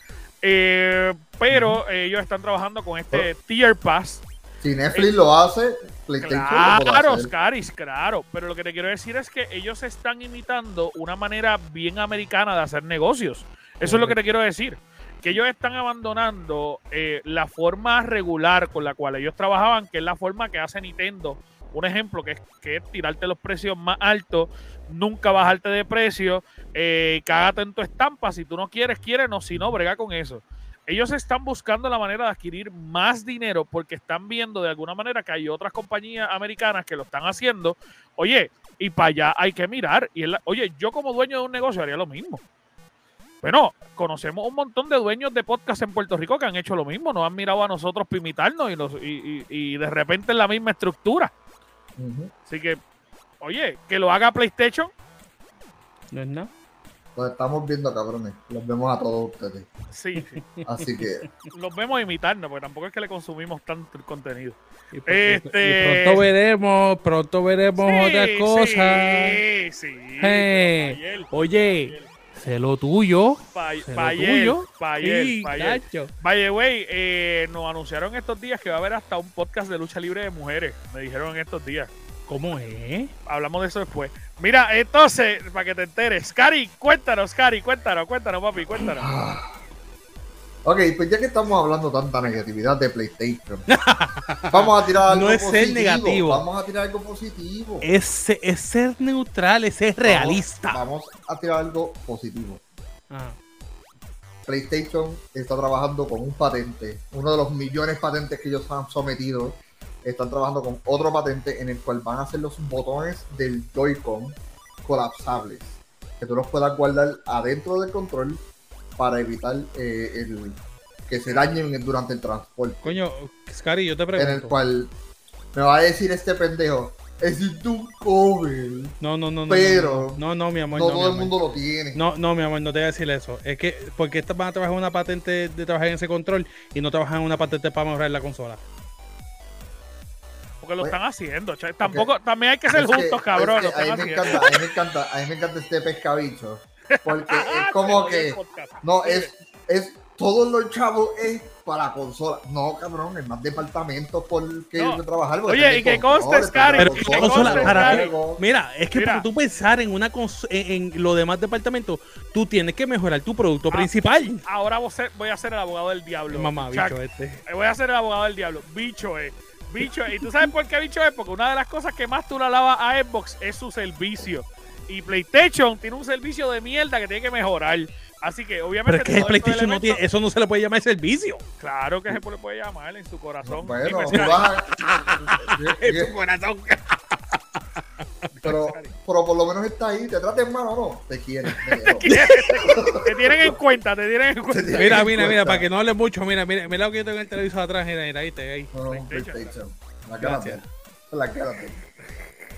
[0.42, 4.22] Eh, pero ellos están trabajando con este Tier Pass
[4.62, 5.74] Si Netflix lo hace,
[6.06, 6.44] PlayStation
[6.78, 7.24] lo Claro, hacer.
[7.24, 8.24] Scaris, claro.
[8.32, 12.54] Pero lo que te quiero decir es que ellos están imitando una manera bien americana
[12.54, 13.44] de hacer negocios.
[13.80, 14.76] Eso es lo que te quiero decir.
[15.22, 20.04] Que ellos están abandonando eh, la forma regular con la cual ellos trabajaban, que es
[20.04, 21.38] la forma que hace Nintendo.
[21.72, 24.48] Un ejemplo que es, que es tirarte los precios más altos,
[24.90, 26.42] nunca bajarte de precio,
[26.72, 28.32] eh, cágate en tu estampa.
[28.32, 30.42] Si tú no quieres, quieres, no, si no, brega con eso
[30.88, 35.22] ellos están buscando la manera de adquirir más dinero porque están viendo de alguna manera
[35.22, 37.76] que hay otras compañías americanas que lo están haciendo.
[38.16, 40.08] Oye, y para allá hay que mirar.
[40.14, 42.40] Y oye, yo como dueño de un negocio haría lo mismo.
[43.40, 46.84] Bueno, conocemos un montón de dueños de podcast en Puerto Rico que han hecho lo
[46.84, 50.32] mismo, nos han mirado a nosotros para imitarnos y, nos- y, y- y de repente
[50.32, 51.32] es la misma estructura.
[51.98, 52.28] Ujú.
[52.44, 52.76] Así que,
[53.38, 54.88] oye, que lo haga PlayStation,
[56.10, 56.48] No es nada.
[57.16, 58.32] Los estamos viendo, cabrones.
[58.48, 59.64] Los vemos a todos ustedes.
[59.90, 60.42] sí, sí.
[60.68, 61.28] Así que,
[61.58, 64.52] los vemos imitarnos, porque tampoco es que le consumimos tanto el contenido.
[64.92, 69.30] Y, Este- y pronto veremos, pronto veremos Sí, otras cosas.
[69.30, 70.18] Sí, sí.
[70.22, 72.00] Eh, Oye,
[72.38, 73.36] sé lo tuyo.
[73.52, 74.68] Payel, tuyo.
[74.78, 75.82] Payel, Payel.
[76.22, 79.78] By way, eh, nos anunciaron estos días que va a haber hasta un podcast de
[79.78, 80.74] lucha libre de mujeres.
[80.94, 81.88] Me dijeron en estos días.
[82.26, 83.08] ¿Cómo es?
[83.26, 84.10] Hablamos de eso después.
[84.40, 86.32] Mira, entonces, para que te enteres.
[86.32, 89.04] Cari, cuéntanos, Cari, cuéntanos, cuéntanos, papi, cuéntanos.
[90.64, 93.62] Ok, pues ya que estamos hablando tanta negatividad de PlayStation,
[94.52, 95.74] vamos a tirar algo No es ser positivo.
[95.74, 96.28] negativo.
[96.28, 97.78] Vamos a tirar algo positivo.
[97.82, 100.72] Es, es ser neutral, es ser realista.
[100.72, 102.58] Vamos, vamos a tirar algo positivo.
[103.10, 103.30] Ah,
[104.46, 108.88] PlayStation está trabajando con un patente, uno de los millones de patentes que ellos han
[108.88, 109.52] sometido.
[110.04, 114.32] Están trabajando con otro patente en el cual van a hacer los botones del Joy-Con
[114.86, 115.58] colapsables,
[116.18, 118.38] que tú los puedas guardar adentro del control
[118.98, 120.52] para evitar eh, el,
[121.08, 122.76] que se dañen durante el transporte.
[122.82, 123.10] Coño,
[123.50, 124.48] Scary, yo te En el pregunto.
[124.48, 124.88] cual
[125.54, 128.68] me va a decir este pendejo, existe un cover,
[129.00, 129.48] No, no, no, no.
[129.48, 130.80] pero No, no, mi amor.
[130.80, 131.94] no no, todo el mundo lo tiene.
[131.94, 133.38] No, no, mi amor, no te voy a decir eso.
[133.44, 136.46] Es que, porque estas van a trabajar en una patente de trabajar en ese control
[136.74, 138.58] y no trabajan en una patente para mejorar la consola.
[140.60, 141.56] Porque lo Pues, están haciendo.
[141.78, 143.58] Tampoco, también hay que ser Es que- justos, cabrón.
[143.58, 144.22] es lo que a, mí me haciendo.
[144.24, 146.60] encanta, a mí me encanta, a mí me encanta este pescabicho.
[147.04, 148.34] Porque es como que,
[148.82, 149.34] no, es,
[149.68, 152.40] es todos los chavos es para consola.
[152.50, 155.00] No, cabrón, hay más departamentos por que No.
[155.04, 155.40] trabajar.
[155.42, 156.36] porque Oye, y que conste.
[158.38, 159.12] Mira, es que Mira.
[159.12, 162.00] para tú pensar en una cons- en, en los demás departamentos,
[162.32, 163.76] tú tienes que mejorar tu producto Ah.
[163.76, 164.40] principal.
[164.48, 166.38] Ahora voy a, ser, voy a ser el abogado del diablo.
[166.38, 167.24] Mamá, bicho este.
[167.24, 168.62] Eh, Voy a ser el abogado del diablo.
[168.74, 169.32] Bicho es.
[169.72, 170.14] Bicho es.
[170.14, 171.12] ¿Y tú sabes por qué bicho es?
[171.12, 174.42] Porque una de las cosas que más tú le alabas a Xbox es su servicio.
[174.88, 177.78] Y PlayStation tiene un servicio de mierda que tiene que mejorar.
[178.20, 179.00] Así que obviamente.
[179.04, 181.36] Pero es que PlayStation no tiene, eso no se le puede llamar servicio.
[181.60, 183.66] Claro que se le puede llamar en su corazón.
[183.66, 184.28] Bueno, Dime, tú Scary.
[184.28, 186.58] vas a- En tu corazón.
[188.42, 188.72] pero,
[189.06, 190.08] pero por lo menos está ahí.
[190.08, 191.02] ¿Te traten mal o no?
[191.08, 191.54] Te quieren.
[192.00, 194.62] Te tienen en cuenta, te tienen en cuenta.
[194.62, 196.98] tienen Mira, en mira, mira, para que no hables mucho, mira, mira, mira lo que
[196.98, 198.68] yo tengo en el televisor atrás, mira, mira, ahí, te- ahí.
[198.74, 199.32] No, no, PlayStation.
[199.32, 199.72] PlayStation.
[200.10, 200.60] La cara Gracias.
[201.12, 201.52] La cara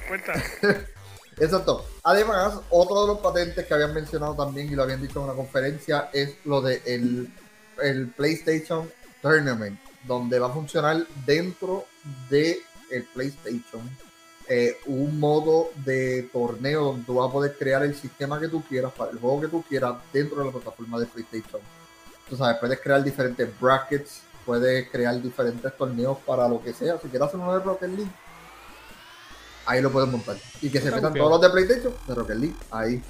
[0.08, 0.32] Cuenta.
[1.40, 1.86] Exacto.
[2.02, 5.34] Además, otro de los patentes que habían mencionado también y lo habían dicho en una
[5.34, 8.90] conferencia es lo de el, PlayStation
[9.22, 11.86] Tournament, donde va a funcionar dentro
[12.28, 12.60] de
[13.14, 13.80] PlayStation
[14.48, 18.62] eh, un modo de torneo donde tú vas a poder crear el sistema que tú
[18.68, 21.62] quieras para el juego que tú quieras dentro de la plataforma de PlayStation.
[22.28, 26.98] Tú sabes, puedes crear diferentes brackets, puedes crear diferentes torneos para lo que sea.
[26.98, 28.10] Si quieres hacer uno de Rocket League,
[29.70, 30.36] ahí lo puedes montar.
[30.62, 33.02] Y que se metan todos los de PlayStation de Rocket League, ahí.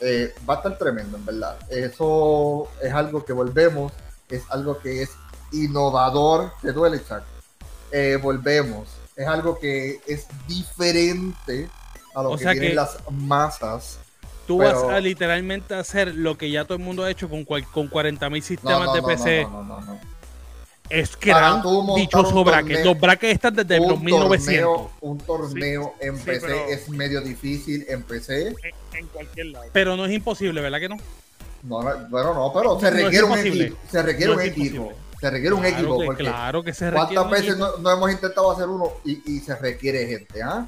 [0.00, 1.56] Eh, va a estar tremendo, en verdad.
[1.68, 3.92] Eso es algo que volvemos,
[4.28, 5.10] es algo que es
[5.52, 6.52] innovador.
[6.62, 7.22] Te duele, Chuck.
[7.92, 8.88] Eh, volvemos.
[9.16, 11.68] Es algo que es diferente
[12.14, 13.98] a lo O que sea tienen que- las masas.
[14.46, 17.44] Tú Pero- vas a literalmente hacer lo que ya todo el mundo ha hecho con,
[17.44, 19.42] cual- con 40.000 No, sistemas no, de no, PC.
[19.44, 20.00] no, no, no,
[21.18, 22.78] crear tú un bracket.
[22.78, 24.64] torneo- Los brackets están desde un los 1900.
[24.64, 28.48] torneo, un torneo en sí, PC pero- es medio difícil en PC.
[28.48, 28.54] En,
[28.98, 29.66] en cualquier lado.
[29.72, 30.96] Pero no es imposible, ¿verdad que no?
[31.62, 33.76] No, no, bueno, no, pero se No requiere un equipo.
[33.90, 34.92] Se requiere No un equipo.
[35.20, 35.98] Se requiere un equipo.
[35.98, 37.14] que- Porque claro que se requiere.
[37.14, 40.42] ¿Cuántas un veces no, no hemos intentado hacer uno y, y se requiere gente?
[40.42, 40.66] ¿ah?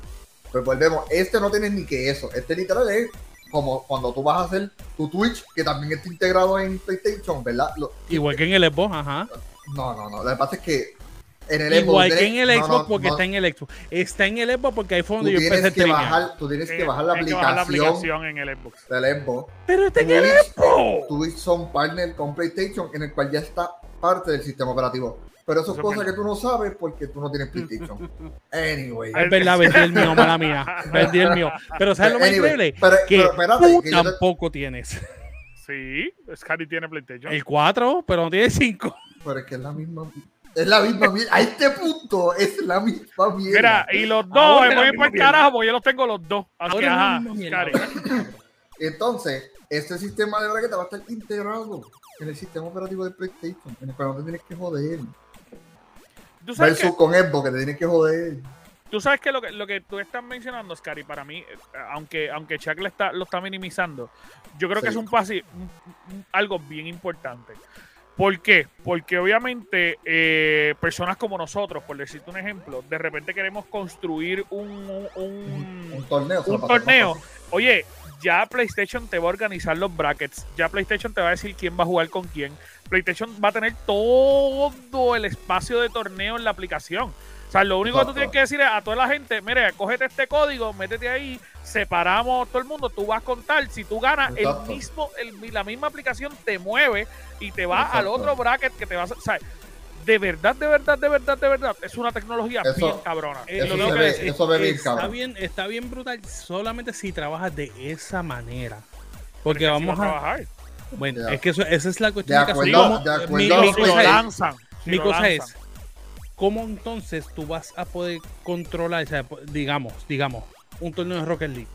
[0.52, 1.04] Pues volvemos.
[1.10, 2.30] Este no tiene ni que eso.
[2.34, 3.08] Este literal es
[3.50, 7.70] como cuando tú vas a hacer tu Twitch, que también está integrado en PlayStation, ¿verdad?
[7.78, 9.28] Lo- Igual que en el Xbox, ajá.
[9.74, 10.22] No, no, no.
[10.24, 10.96] Lo que pasa es que
[11.48, 13.52] en el Igual Xbox que en el no, Xbox no, porque no, está en el
[13.54, 13.74] Xbox.
[13.90, 16.36] Está en el Xbox porque ahí fue tú donde yo empecé tienes a que bajar,
[16.38, 18.88] tú tienes que Eh, bajar la hay que bajar la aplicación en el Xbox.
[18.88, 19.52] del Xbox.
[19.66, 21.08] Pero está en el Xbox.
[21.08, 25.18] Twitch son partner con PlayStation en el cual ya está parte del sistema operativo.
[25.44, 28.08] Pero eso es Eso cosa es que tú no sabes porque tú no tienes PlayStation.
[28.52, 29.10] Anyway.
[29.14, 30.64] Es verdad, vendí el mío, mala mía.
[30.92, 31.50] Vendí el mío.
[31.78, 32.74] Pero ¿sabes lo más Anyway, increíble?
[32.80, 35.00] pero- que pero espérate, tú que te- tampoco tienes.
[35.66, 37.32] Sí, Scary tiene PlayStation.
[37.32, 38.94] El 4, pero no tienes 5.
[39.24, 40.10] Pero es que es la misma.
[40.54, 41.34] Es la misma mierda.
[41.34, 43.56] A este punto es la misma mierda.
[43.56, 45.18] Mira, y los dos Ahora me voy el mierda.
[45.18, 46.46] carajo porque yo los tengo los dos.
[46.58, 47.22] Así que, ajá.
[48.78, 51.82] Entonces, este sistema de bracket va a estar integrado
[52.20, 55.00] en el sistema operativo de PlayStation, en el cual no te tienes que joder.
[56.44, 58.36] ¿Tú sabes, Versus que, con Xbox, que te tienes que joder.
[58.90, 61.46] tú sabes que lo que lo que tú estás mencionando, Scary, para mí, eh,
[61.92, 64.10] aunque, aunque Chuck le está, lo está minimizando,
[64.58, 65.70] yo creo que es un pasi, un-
[66.16, 67.52] un- algo bien importante.
[68.16, 68.66] ¿Por qué?
[68.84, 74.68] Porque obviamente eh, personas como nosotros, por decirte un ejemplo, de repente queremos construir un,
[74.68, 76.42] un- un- Un torneo.
[76.46, 77.16] un torneo.
[77.50, 77.84] Oye,
[78.22, 80.46] ya PlayStation te va a organizar los brackets.
[80.56, 82.52] Ya PlayStation te va a decir quién va a jugar con quién.
[82.88, 87.12] PlayStation va a tener todo el espacio de torneo en la aplicación.
[87.52, 89.74] O sea, lo único que tú tienes que decir es a toda la gente, mire,
[89.74, 94.00] cógete este código, métete ahí, separamos todo el mundo, tú vas a contar, si tú
[94.00, 97.06] ganas, el mismo, el- la misma aplicación te mueve
[97.40, 99.14] y te va al otro bracket que te vas a...
[99.14, 99.38] O sea,
[100.06, 103.40] de verdad, de verdad, de verdad, de verdad, es una tecnología Eso- bien cabrona.
[103.46, 105.10] Eh, Eso lo que ve- es- eso ve bien, está cabrón.
[105.12, 108.78] bien, está bien brutal solamente si trabajas de esa manera.
[109.42, 110.02] Porque Porque vamos a.
[110.02, 110.44] trabajar.
[110.92, 112.46] Bueno, es que eso, esa es la De cuestión.
[112.46, 114.54] que acuerdo, de Mi- acuerdo mi, cosa es, lanzan.
[114.84, 115.48] si mi lo cosa lanzan.
[115.48, 115.56] es,
[116.42, 120.42] ¿cómo entonces tú vas a poder controlar, o sea, digamos, digamos,
[120.80, 121.68] un torneo de Rocket League?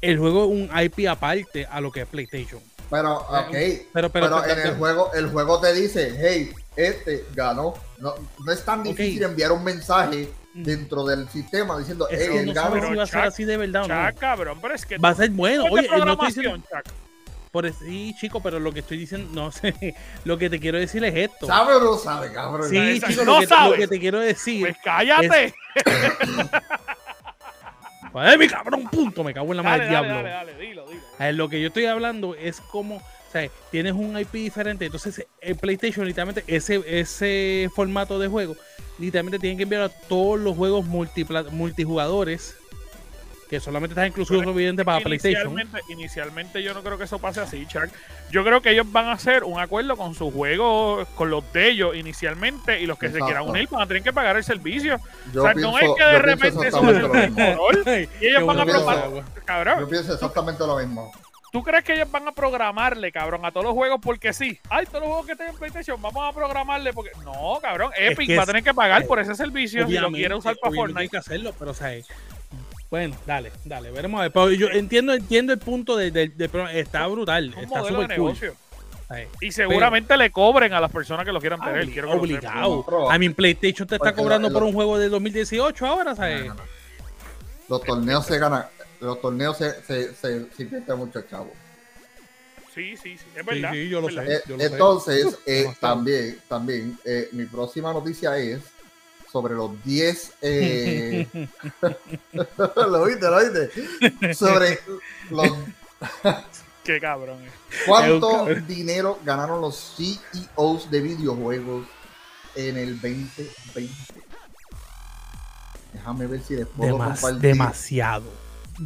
[0.00, 2.62] El juego es un IP aparte a lo que es PlayStation.
[2.88, 3.50] Pero, ok.
[3.50, 7.74] Pero, Pero, pero, en el juego, el juego te dice, hey, este ganó.
[7.98, 10.64] No, no es tan difícil enviar un mensaje Mm.
[10.64, 12.74] dentro del sistema diciendo, hey, que él no ganó.
[12.74, 14.10] si Pero, va a ser así de verdad no.
[14.10, 15.64] Chuck, cabrón, pero es que Va a ser bueno.
[15.68, 16.52] ¿Cuál es Oye, no estoy diciendo.
[16.52, 17.01] programación, Chuck?
[17.52, 19.74] Por eso- sí, chico, pero lo que estoy diciendo, no sé.
[20.24, 21.46] Lo que te quiero decir es esto.
[21.46, 22.68] ¿Sabe o no sabe, cabrón?
[22.68, 23.70] Sí, chico, no lo, que, sabes.
[23.72, 24.60] lo que te quiero decir.
[24.62, 25.54] Pues cállate.
[28.14, 28.84] ¡Ay, mi cabrón!
[28.90, 30.14] Punto, me cago en la madre Dale, diablo.
[30.14, 31.02] dale, dale, dilo, dilo.
[31.18, 35.26] Ver, lo que yo estoy hablando es como, o sea, tienes un IP diferente, entonces
[35.40, 38.56] el PlayStation literalmente ese ese formato de juego
[38.98, 42.56] literalmente tienen que enviar a todos los juegos multipla- multijugadores
[43.52, 45.52] que solamente está inclusivo evidente para PlayStation.
[45.52, 47.90] Inicialmente, inicialmente yo no creo que eso pase así, Chuck.
[48.30, 51.68] Yo creo que ellos van a hacer un acuerdo con sus juegos, con los de
[51.68, 54.98] ellos inicialmente, y los que se quieran unir van a tener que pagar el servicio.
[55.34, 58.58] Yo o sea, pienso, no es que de repente eso va a y ellos van
[58.58, 59.22] a hago.
[59.44, 61.12] Cabrón, Yo pienso exactamente lo mismo.
[61.52, 64.58] ¿tú crees que ellos van a programarle, cabrón, a todos los juegos porque sí?
[64.70, 67.10] Ay, todos los juegos que tengan PlayStation, vamos a programarle porque.
[67.22, 70.10] No, cabrón, Es Epic que va a tener que pagar por ese servicio si lo
[70.10, 71.10] quiere usar para obviamente Hay Fortnite.
[71.10, 71.92] que hacerlo, pero o sea,
[72.92, 74.32] bueno, dale, dale, veremos a ver.
[74.32, 77.78] Pero yo entiendo, entiendo el punto de, de- de- pero está brutal, Es un está
[77.78, 78.56] modelo de súper cool.
[79.40, 81.88] Y seguramente le cobren a las personas que lo quieran tener.
[81.88, 82.84] Quiero obligado.
[83.10, 86.40] A mi PlayStation te está cobrando lo- por lo- un juego de 2018 ahora, ¿sabes?
[86.44, 86.62] No, no, no.
[87.70, 88.66] Los torneos se ganan,
[89.00, 91.50] los torneos se, se, se, se invierte mucho chavo.
[92.74, 93.72] Sí, sí, sí, es verdad.
[93.72, 94.30] sí, yo lo es verdad.
[94.30, 94.36] sé.
[94.36, 94.66] Eh, yo lo sé.
[94.70, 98.60] entonces, eh, también, también, eh, mi próxima noticia es
[99.32, 100.32] sobre los 10.
[100.42, 101.26] Eh...
[102.76, 104.34] lo viste, lo viste.
[104.34, 104.78] Sobre
[105.30, 105.48] los
[106.84, 107.42] Qué cabrón.
[107.44, 107.50] eh.
[107.86, 108.66] cuánto cabrón.
[108.66, 111.86] dinero ganaron los CEOs de videojuegos
[112.56, 113.92] en el 2020.
[115.92, 117.40] Déjame ver si les puedo Demas- compartir.
[117.40, 118.24] demasiado.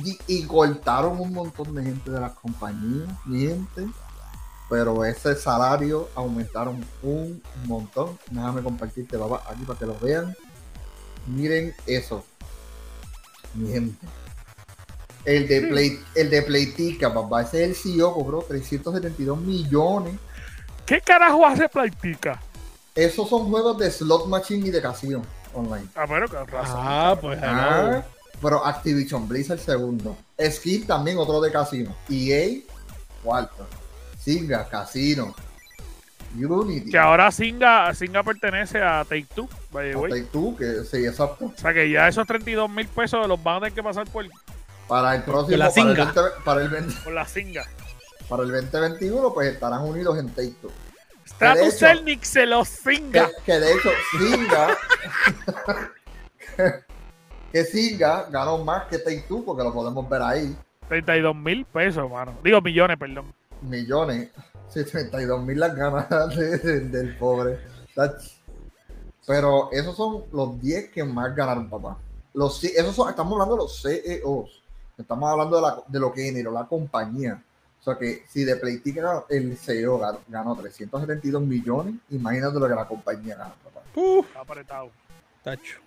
[0.04, 3.86] y, y cortaron un montón de gente de las compañías, gente.
[4.68, 8.18] Pero ese salario aumentaron un montón.
[8.30, 10.34] Déjame compartirte papá, aquí para que lo vean.
[11.26, 12.24] Miren eso.
[13.54, 14.06] Mi gente.
[15.24, 17.42] El de Play, el de Playtica, papá.
[17.42, 20.14] Ese es el CEO, cobró 372 millones.
[20.84, 22.40] ¿Qué carajo hace Playtica?
[22.94, 25.86] Esos son juegos de slot machine y de casino online.
[25.94, 26.76] Ah, pero con razón.
[26.78, 28.04] Ah, pues Ah,
[28.40, 30.16] pero Activision Blizzard segundo.
[30.40, 31.94] Skip también otro de casino.
[32.08, 32.60] EA
[33.22, 33.66] cuarto.
[34.26, 35.34] Singa, casino.
[36.36, 36.90] Unity.
[36.90, 40.10] Que ahora Singa, Singa pertenece a Take Two, by the way.
[40.10, 41.46] Take Two, que sí, exacto.
[41.46, 44.26] O sea que ya esos 32 mil pesos los van a tener que pasar por,
[44.88, 46.04] Para el próximo, la para el, Singa.
[46.12, 47.64] 20 para, el 20 por la Singa.
[48.28, 50.72] para el 2021, pues estarán unidos en Take Two.
[51.24, 53.30] Stratus hecho- Celnic se los Que, Singa.
[53.46, 54.76] que de hecho, Singa.
[57.52, 60.56] que Singa ganó más que Take Two, porque lo podemos ver ahí.
[60.88, 62.34] 32 mil pesos, mano.
[62.42, 63.32] Digo millones, perdón.
[63.66, 64.30] Millones.
[64.68, 67.58] Sí, 32 mil las ganas de- de- del pobre.
[67.94, 68.20] Tach.
[69.26, 71.98] Pero esos son los 10 que más ganaron, papá.
[72.34, 74.62] Los, esos son, estamos hablando de los CEOs.
[74.98, 77.42] Estamos hablando de, la- de lo que generó la compañía.
[77.80, 82.74] O sea que si de Playtica el CEO ganó, ganó 372 millones, imagínate lo que
[82.74, 83.80] la compañía gana, papá.
[83.94, 84.90] Uf, Está apretado.
[85.44, 85.78] tacho,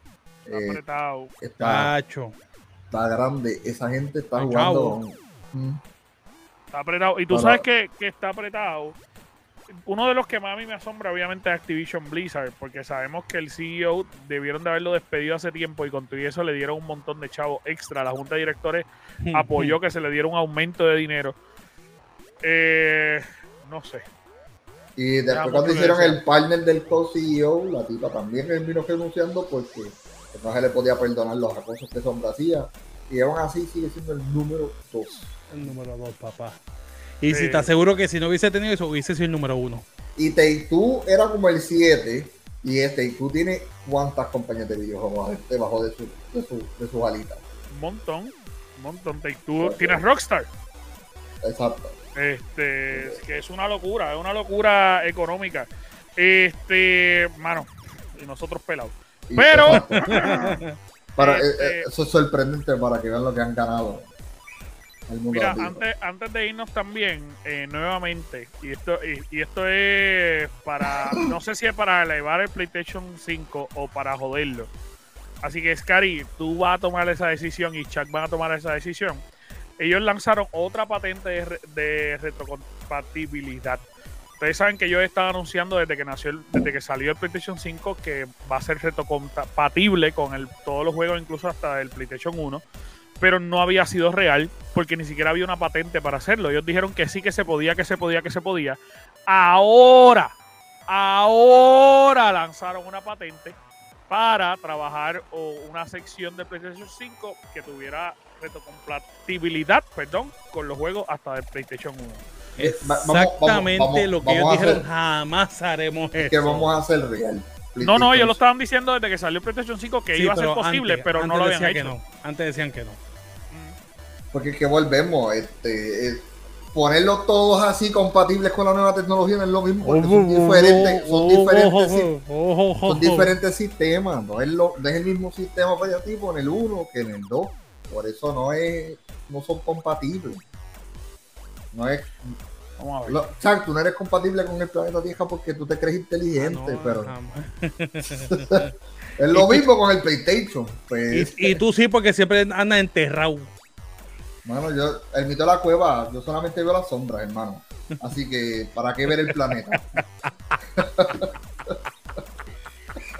[0.45, 1.27] Está Eh, apretado.
[1.41, 2.31] está, tacho.
[2.85, 3.61] está grande.
[3.65, 5.01] Esa gente está Ay, jugando.
[5.01, 5.13] chavo.
[6.69, 7.19] Está apretado.
[7.19, 8.93] Y tú sabes que, que está apretado.
[9.85, 13.25] Uno de los que más a mí me asombra, obviamente, es Activision Blizzard, porque sabemos
[13.25, 16.77] que el CEO debieron de haberlo despedido hace tiempo y con todo eso le dieron
[16.77, 18.03] un montón de chavos extra.
[18.03, 18.85] La Junta de Directores
[19.33, 21.33] apoyó que se le diera un aumento de dinero.
[22.43, 23.19] Eh,
[23.71, 24.01] no sé.
[24.95, 29.81] Y después cuando hicieron el partner del co-CEO, la tipa también terminó renunciando porque
[30.43, 32.67] no se le podía perdonar los acosos que Sombra hacía.
[33.09, 35.07] Y aún así sigue siendo el número 2.
[35.53, 36.53] El número dos, papá.
[37.21, 37.45] Y si Sí.
[37.45, 39.83] estás seguro que si no hubiese tenido eso, hubiese sido el número uno.
[40.17, 42.25] Y Take Two era como el 7.
[42.63, 46.89] Y este Take Two tiene cuántas compañías de videojuegos debajo de su, de su, de
[46.89, 47.37] sus alitas.
[47.73, 48.19] Un montón.
[48.77, 49.19] Un montón.
[49.21, 50.45] Take Two- Tienes Rockstar.
[51.43, 51.89] Exacto.
[52.15, 55.67] Este, que es una locura, es una locura económica.
[56.15, 57.65] Este, mano,
[58.21, 58.91] y nosotros pelados.
[59.29, 59.85] Y- Pero-.
[61.15, 64.01] Para, eh, Este- eh, eso es sorprendente para que vean lo que han ganado.
[65.09, 69.67] El mundo Mira, antes, antes de irnos también, eh, nuevamente, y esto, y, y esto
[69.67, 74.67] es para, no sé si es para elevar el PlayStation 5 o para joderlo.
[75.41, 78.73] Así que, Scary, tú vas a tomar esa decisión y Chuck van a tomar esa
[78.73, 79.19] decisión.
[79.79, 83.79] Ellos lanzaron otra patente de, re- de retrocompatibilidad.
[84.33, 87.17] Ustedes saben que yo he estado anunciando desde que nació, el- desde que salió el
[87.17, 91.89] PlayStation 5 que va a ser retrocompatible con el, todos los juegos, incluso hasta el
[91.89, 92.61] PlayStation 1
[93.19, 96.49] pero no había sido real porque ni siquiera había una patente para hacerlo.
[96.49, 98.77] Ellos dijeron que sí que se podía, que se podía, que se podía.
[99.25, 100.31] Ahora,
[100.87, 103.53] ahora lanzaron una patente
[104.07, 111.05] para trabajar o una sección de PlayStation 5 que tuviera retrocompatibilidad, perdón, con los juegos
[111.07, 112.03] hasta del PlayStation 1.
[112.57, 116.29] Eh, vamos- Exactamente vamos- lo que ellos dijeron, hacer- jamás haremos eso.
[116.29, 117.43] que vamos a hacer real.
[117.75, 120.33] No, no, ellos lo estaban diciendo desde que salió el PlayStation 5 que Sí, iba
[120.33, 121.73] a ser posible, antes- pero no antes lo habían hecho.
[121.73, 122.03] que no.
[122.23, 122.91] Antes decían que no.
[124.31, 126.19] Porque es que volvemos, este,
[126.73, 131.09] ponerlos todos así compatibles con la nueva tecnología no es lo mismo, porque son diferentes,
[131.09, 132.21] son diferentes,
[132.79, 136.87] son diferentes sistemas, no es, lo, no es el mismo sistema operativo en el 1
[136.93, 137.47] que en el 2.
[137.91, 138.97] Por eso no es,
[139.29, 140.37] no son compatibles.
[141.73, 142.01] No es,
[142.77, 143.11] Vamos a ver.
[143.11, 145.97] lo, o sea, tú no eres compatible con el planeta Tierra porque tú te crees
[145.97, 147.05] inteligente, no, pero
[149.17, 150.65] es lo mismo con el PlayStation.
[150.87, 153.37] Pues, Y, y tú sí, porque siempre andas enterrado.
[154.49, 157.61] Mano, yo, el mito de la cueva, yo solamente veo las sombras, hermano.
[158.01, 159.79] Así que, ¿para qué ver el planeta?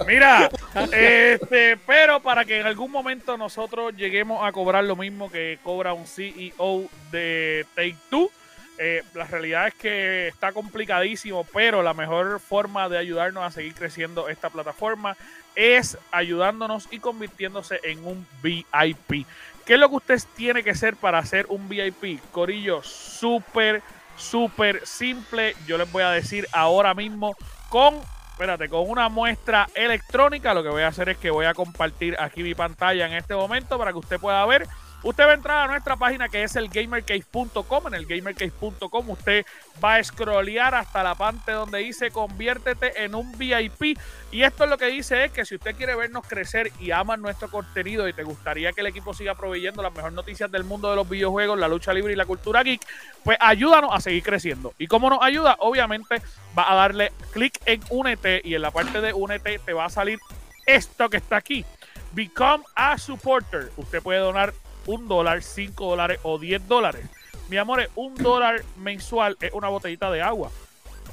[0.08, 0.50] Mira,
[0.92, 5.94] este, pero para que en algún momento nosotros lleguemos a cobrar lo mismo que cobra
[5.94, 8.32] un CEO de Take Two,
[8.80, 13.76] eh, la realidad es que está complicadísimo, pero la mejor forma de ayudarnos a seguir
[13.76, 15.16] creciendo esta plataforma
[15.54, 19.28] es ayudándonos y convirtiéndose en un VIP.
[19.70, 22.20] ¿Qué es lo que usted tiene que ser para ser un VIP?
[22.32, 23.84] Corillo, súper,
[24.16, 25.56] súper simple.
[25.68, 27.36] Yo les voy a decir ahora mismo
[27.70, 28.02] con
[28.32, 30.56] espérate, con una muestra electrónica.
[30.56, 33.36] Lo que voy a hacer es que voy a compartir aquí mi pantalla en este
[33.36, 34.66] momento para que usted pueda ver.
[35.02, 37.88] Usted va a entrar a nuestra página que es el gamercase.com.
[37.88, 39.46] En el gamercase.com usted
[39.84, 43.98] va a scrollear hasta la parte donde dice conviértete en un VIP.
[44.32, 47.16] Y esto es lo que dice es que si usted quiere vernos crecer y ama
[47.16, 50.90] nuestro contenido y te gustaría que el equipo siga proveyendo las mejores noticias del mundo
[50.90, 52.86] de los videojuegos, la lucha libre y la cultura geek,
[53.24, 54.74] pues ayúdanos a seguir creciendo.
[54.78, 55.56] ¿Y cómo nos ayuda?
[55.60, 56.22] Obviamente
[56.58, 59.90] va a darle clic en Únete y en la parte de Únete te va a
[59.90, 60.20] salir
[60.66, 61.64] esto que está aquí.
[62.12, 63.72] Become a supporter.
[63.78, 64.54] Usted puede donar
[64.90, 67.06] un dólar, cinco dólares o diez dólares.
[67.48, 70.50] Mi amor, un dólar mensual es una botellita de agua.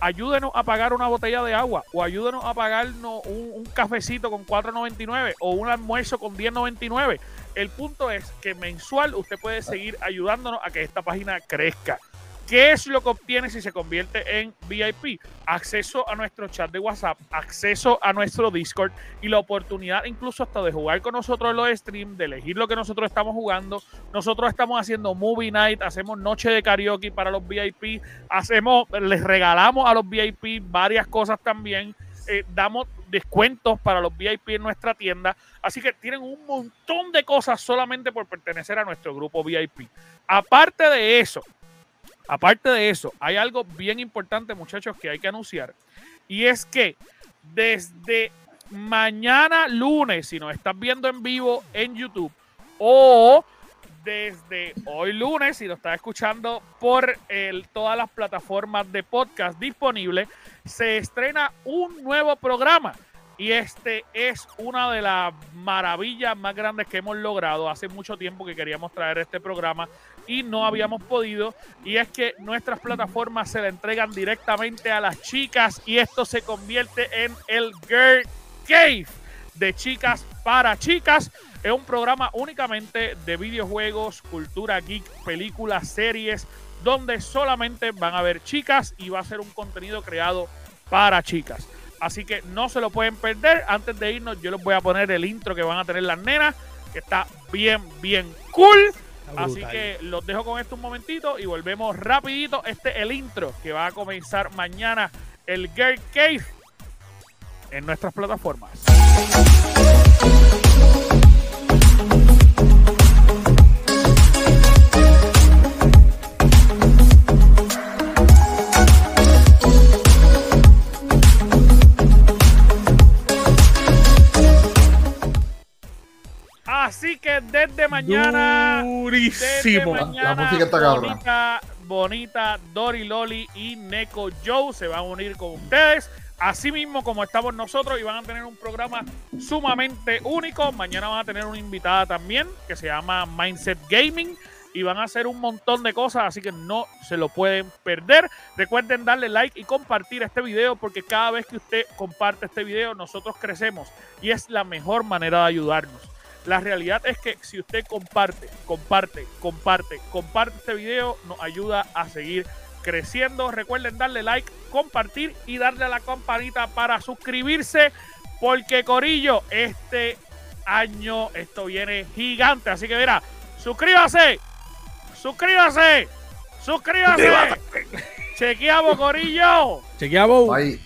[0.00, 4.46] Ayúdenos a pagar una botella de agua o ayúdenos a pagarnos un, un cafecito con
[4.46, 7.20] 4.99 o un almuerzo con 10.99.
[7.54, 11.98] El punto es que mensual usted puede seguir ayudándonos a que esta página crezca.
[12.46, 15.20] ¿Qué es lo que obtiene si se convierte en VIP?
[15.46, 20.62] Acceso a nuestro chat de WhatsApp, acceso a nuestro Discord y la oportunidad incluso hasta
[20.62, 23.82] de jugar con nosotros en los streams, de elegir lo que nosotros estamos jugando.
[24.12, 29.88] Nosotros estamos haciendo movie night, hacemos noche de karaoke para los VIP, hacemos, les regalamos
[29.88, 31.96] a los VIP varias cosas también.
[32.28, 35.36] eh, damos descuentos para los VIP en nuestra tienda.
[35.62, 39.88] Así que tienen un montón de cosas solamente por pertenecer a nuestro grupo VIP.
[40.26, 41.40] Aparte de eso,
[42.28, 45.74] Aparte de eso, hay algo bien importante, muchachos, que hay que anunciar.
[46.28, 46.96] Y es que
[47.54, 48.32] desde
[48.70, 52.32] mañana lunes, si nos estás viendo en vivo en YouTube,
[52.78, 53.44] o
[54.04, 57.18] desde hoy lunes, si lo estás escuchando por
[57.72, 60.28] todas las plataformas de podcast disponibles,
[60.64, 62.94] se estrena un nuevo programa.
[63.38, 67.68] Y este es una de las maravillas más grandes que hemos logrado.
[67.68, 69.88] Hace mucho tiempo que queríamos traer este programa
[70.26, 71.54] y no habíamos podido.
[71.84, 76.42] Y es que nuestras plataformas se le entregan directamente a las chicas y esto se
[76.42, 78.22] convierte en el Girl
[78.66, 79.06] Cave
[79.54, 81.30] de chicas para chicas.
[81.62, 86.46] Es un programa únicamente de videojuegos, cultura geek, películas, series,
[86.82, 90.48] donde solamente van a haber chicas y va a ser un contenido creado
[90.88, 91.66] para chicas.
[92.00, 93.64] Así que no se lo pueden perder.
[93.68, 96.18] Antes de irnos, yo les voy a poner el intro que van a tener las
[96.18, 96.54] nenas,
[96.92, 98.92] que está bien, bien cool.
[99.36, 102.62] Así que los dejo con esto un momentito y volvemos rapidito.
[102.64, 105.10] Este es el intro que va a comenzar mañana
[105.46, 106.44] el Girl Cave
[107.70, 108.70] en nuestras plataformas.
[126.86, 129.92] Así que desde mañana desde Durísimo.
[129.92, 135.36] mañana, La música está bonita, bonita, Dory Loli y Neko Joe se van a unir
[135.36, 136.08] con ustedes.
[136.38, 139.04] Así mismo como estamos nosotros y van a tener un programa
[139.36, 140.70] sumamente único.
[140.70, 144.36] Mañana van a tener una invitada también que se llama Mindset Gaming
[144.72, 148.30] y van a hacer un montón de cosas, así que no se lo pueden perder.
[148.56, 152.94] Recuerden darle like y compartir este video porque cada vez que usted comparte este video
[152.94, 153.88] nosotros crecemos
[154.22, 156.15] y es la mejor manera de ayudarnos.
[156.46, 162.08] La realidad es que si usted comparte, comparte, comparte, comparte este video, nos ayuda a
[162.08, 162.46] seguir
[162.82, 163.50] creciendo.
[163.50, 167.92] Recuerden darle like, compartir y darle a la campanita para suscribirse.
[168.40, 170.18] Porque Corillo, este
[170.66, 172.70] año esto viene gigante.
[172.70, 173.22] Así que mira,
[173.58, 174.38] suscríbase,
[175.20, 176.08] suscríbase,
[176.62, 177.30] suscríbase.
[178.36, 179.82] Chequeamos, Corillo.
[179.98, 180.54] Chequeamos.
[180.54, 180.80] Ahí.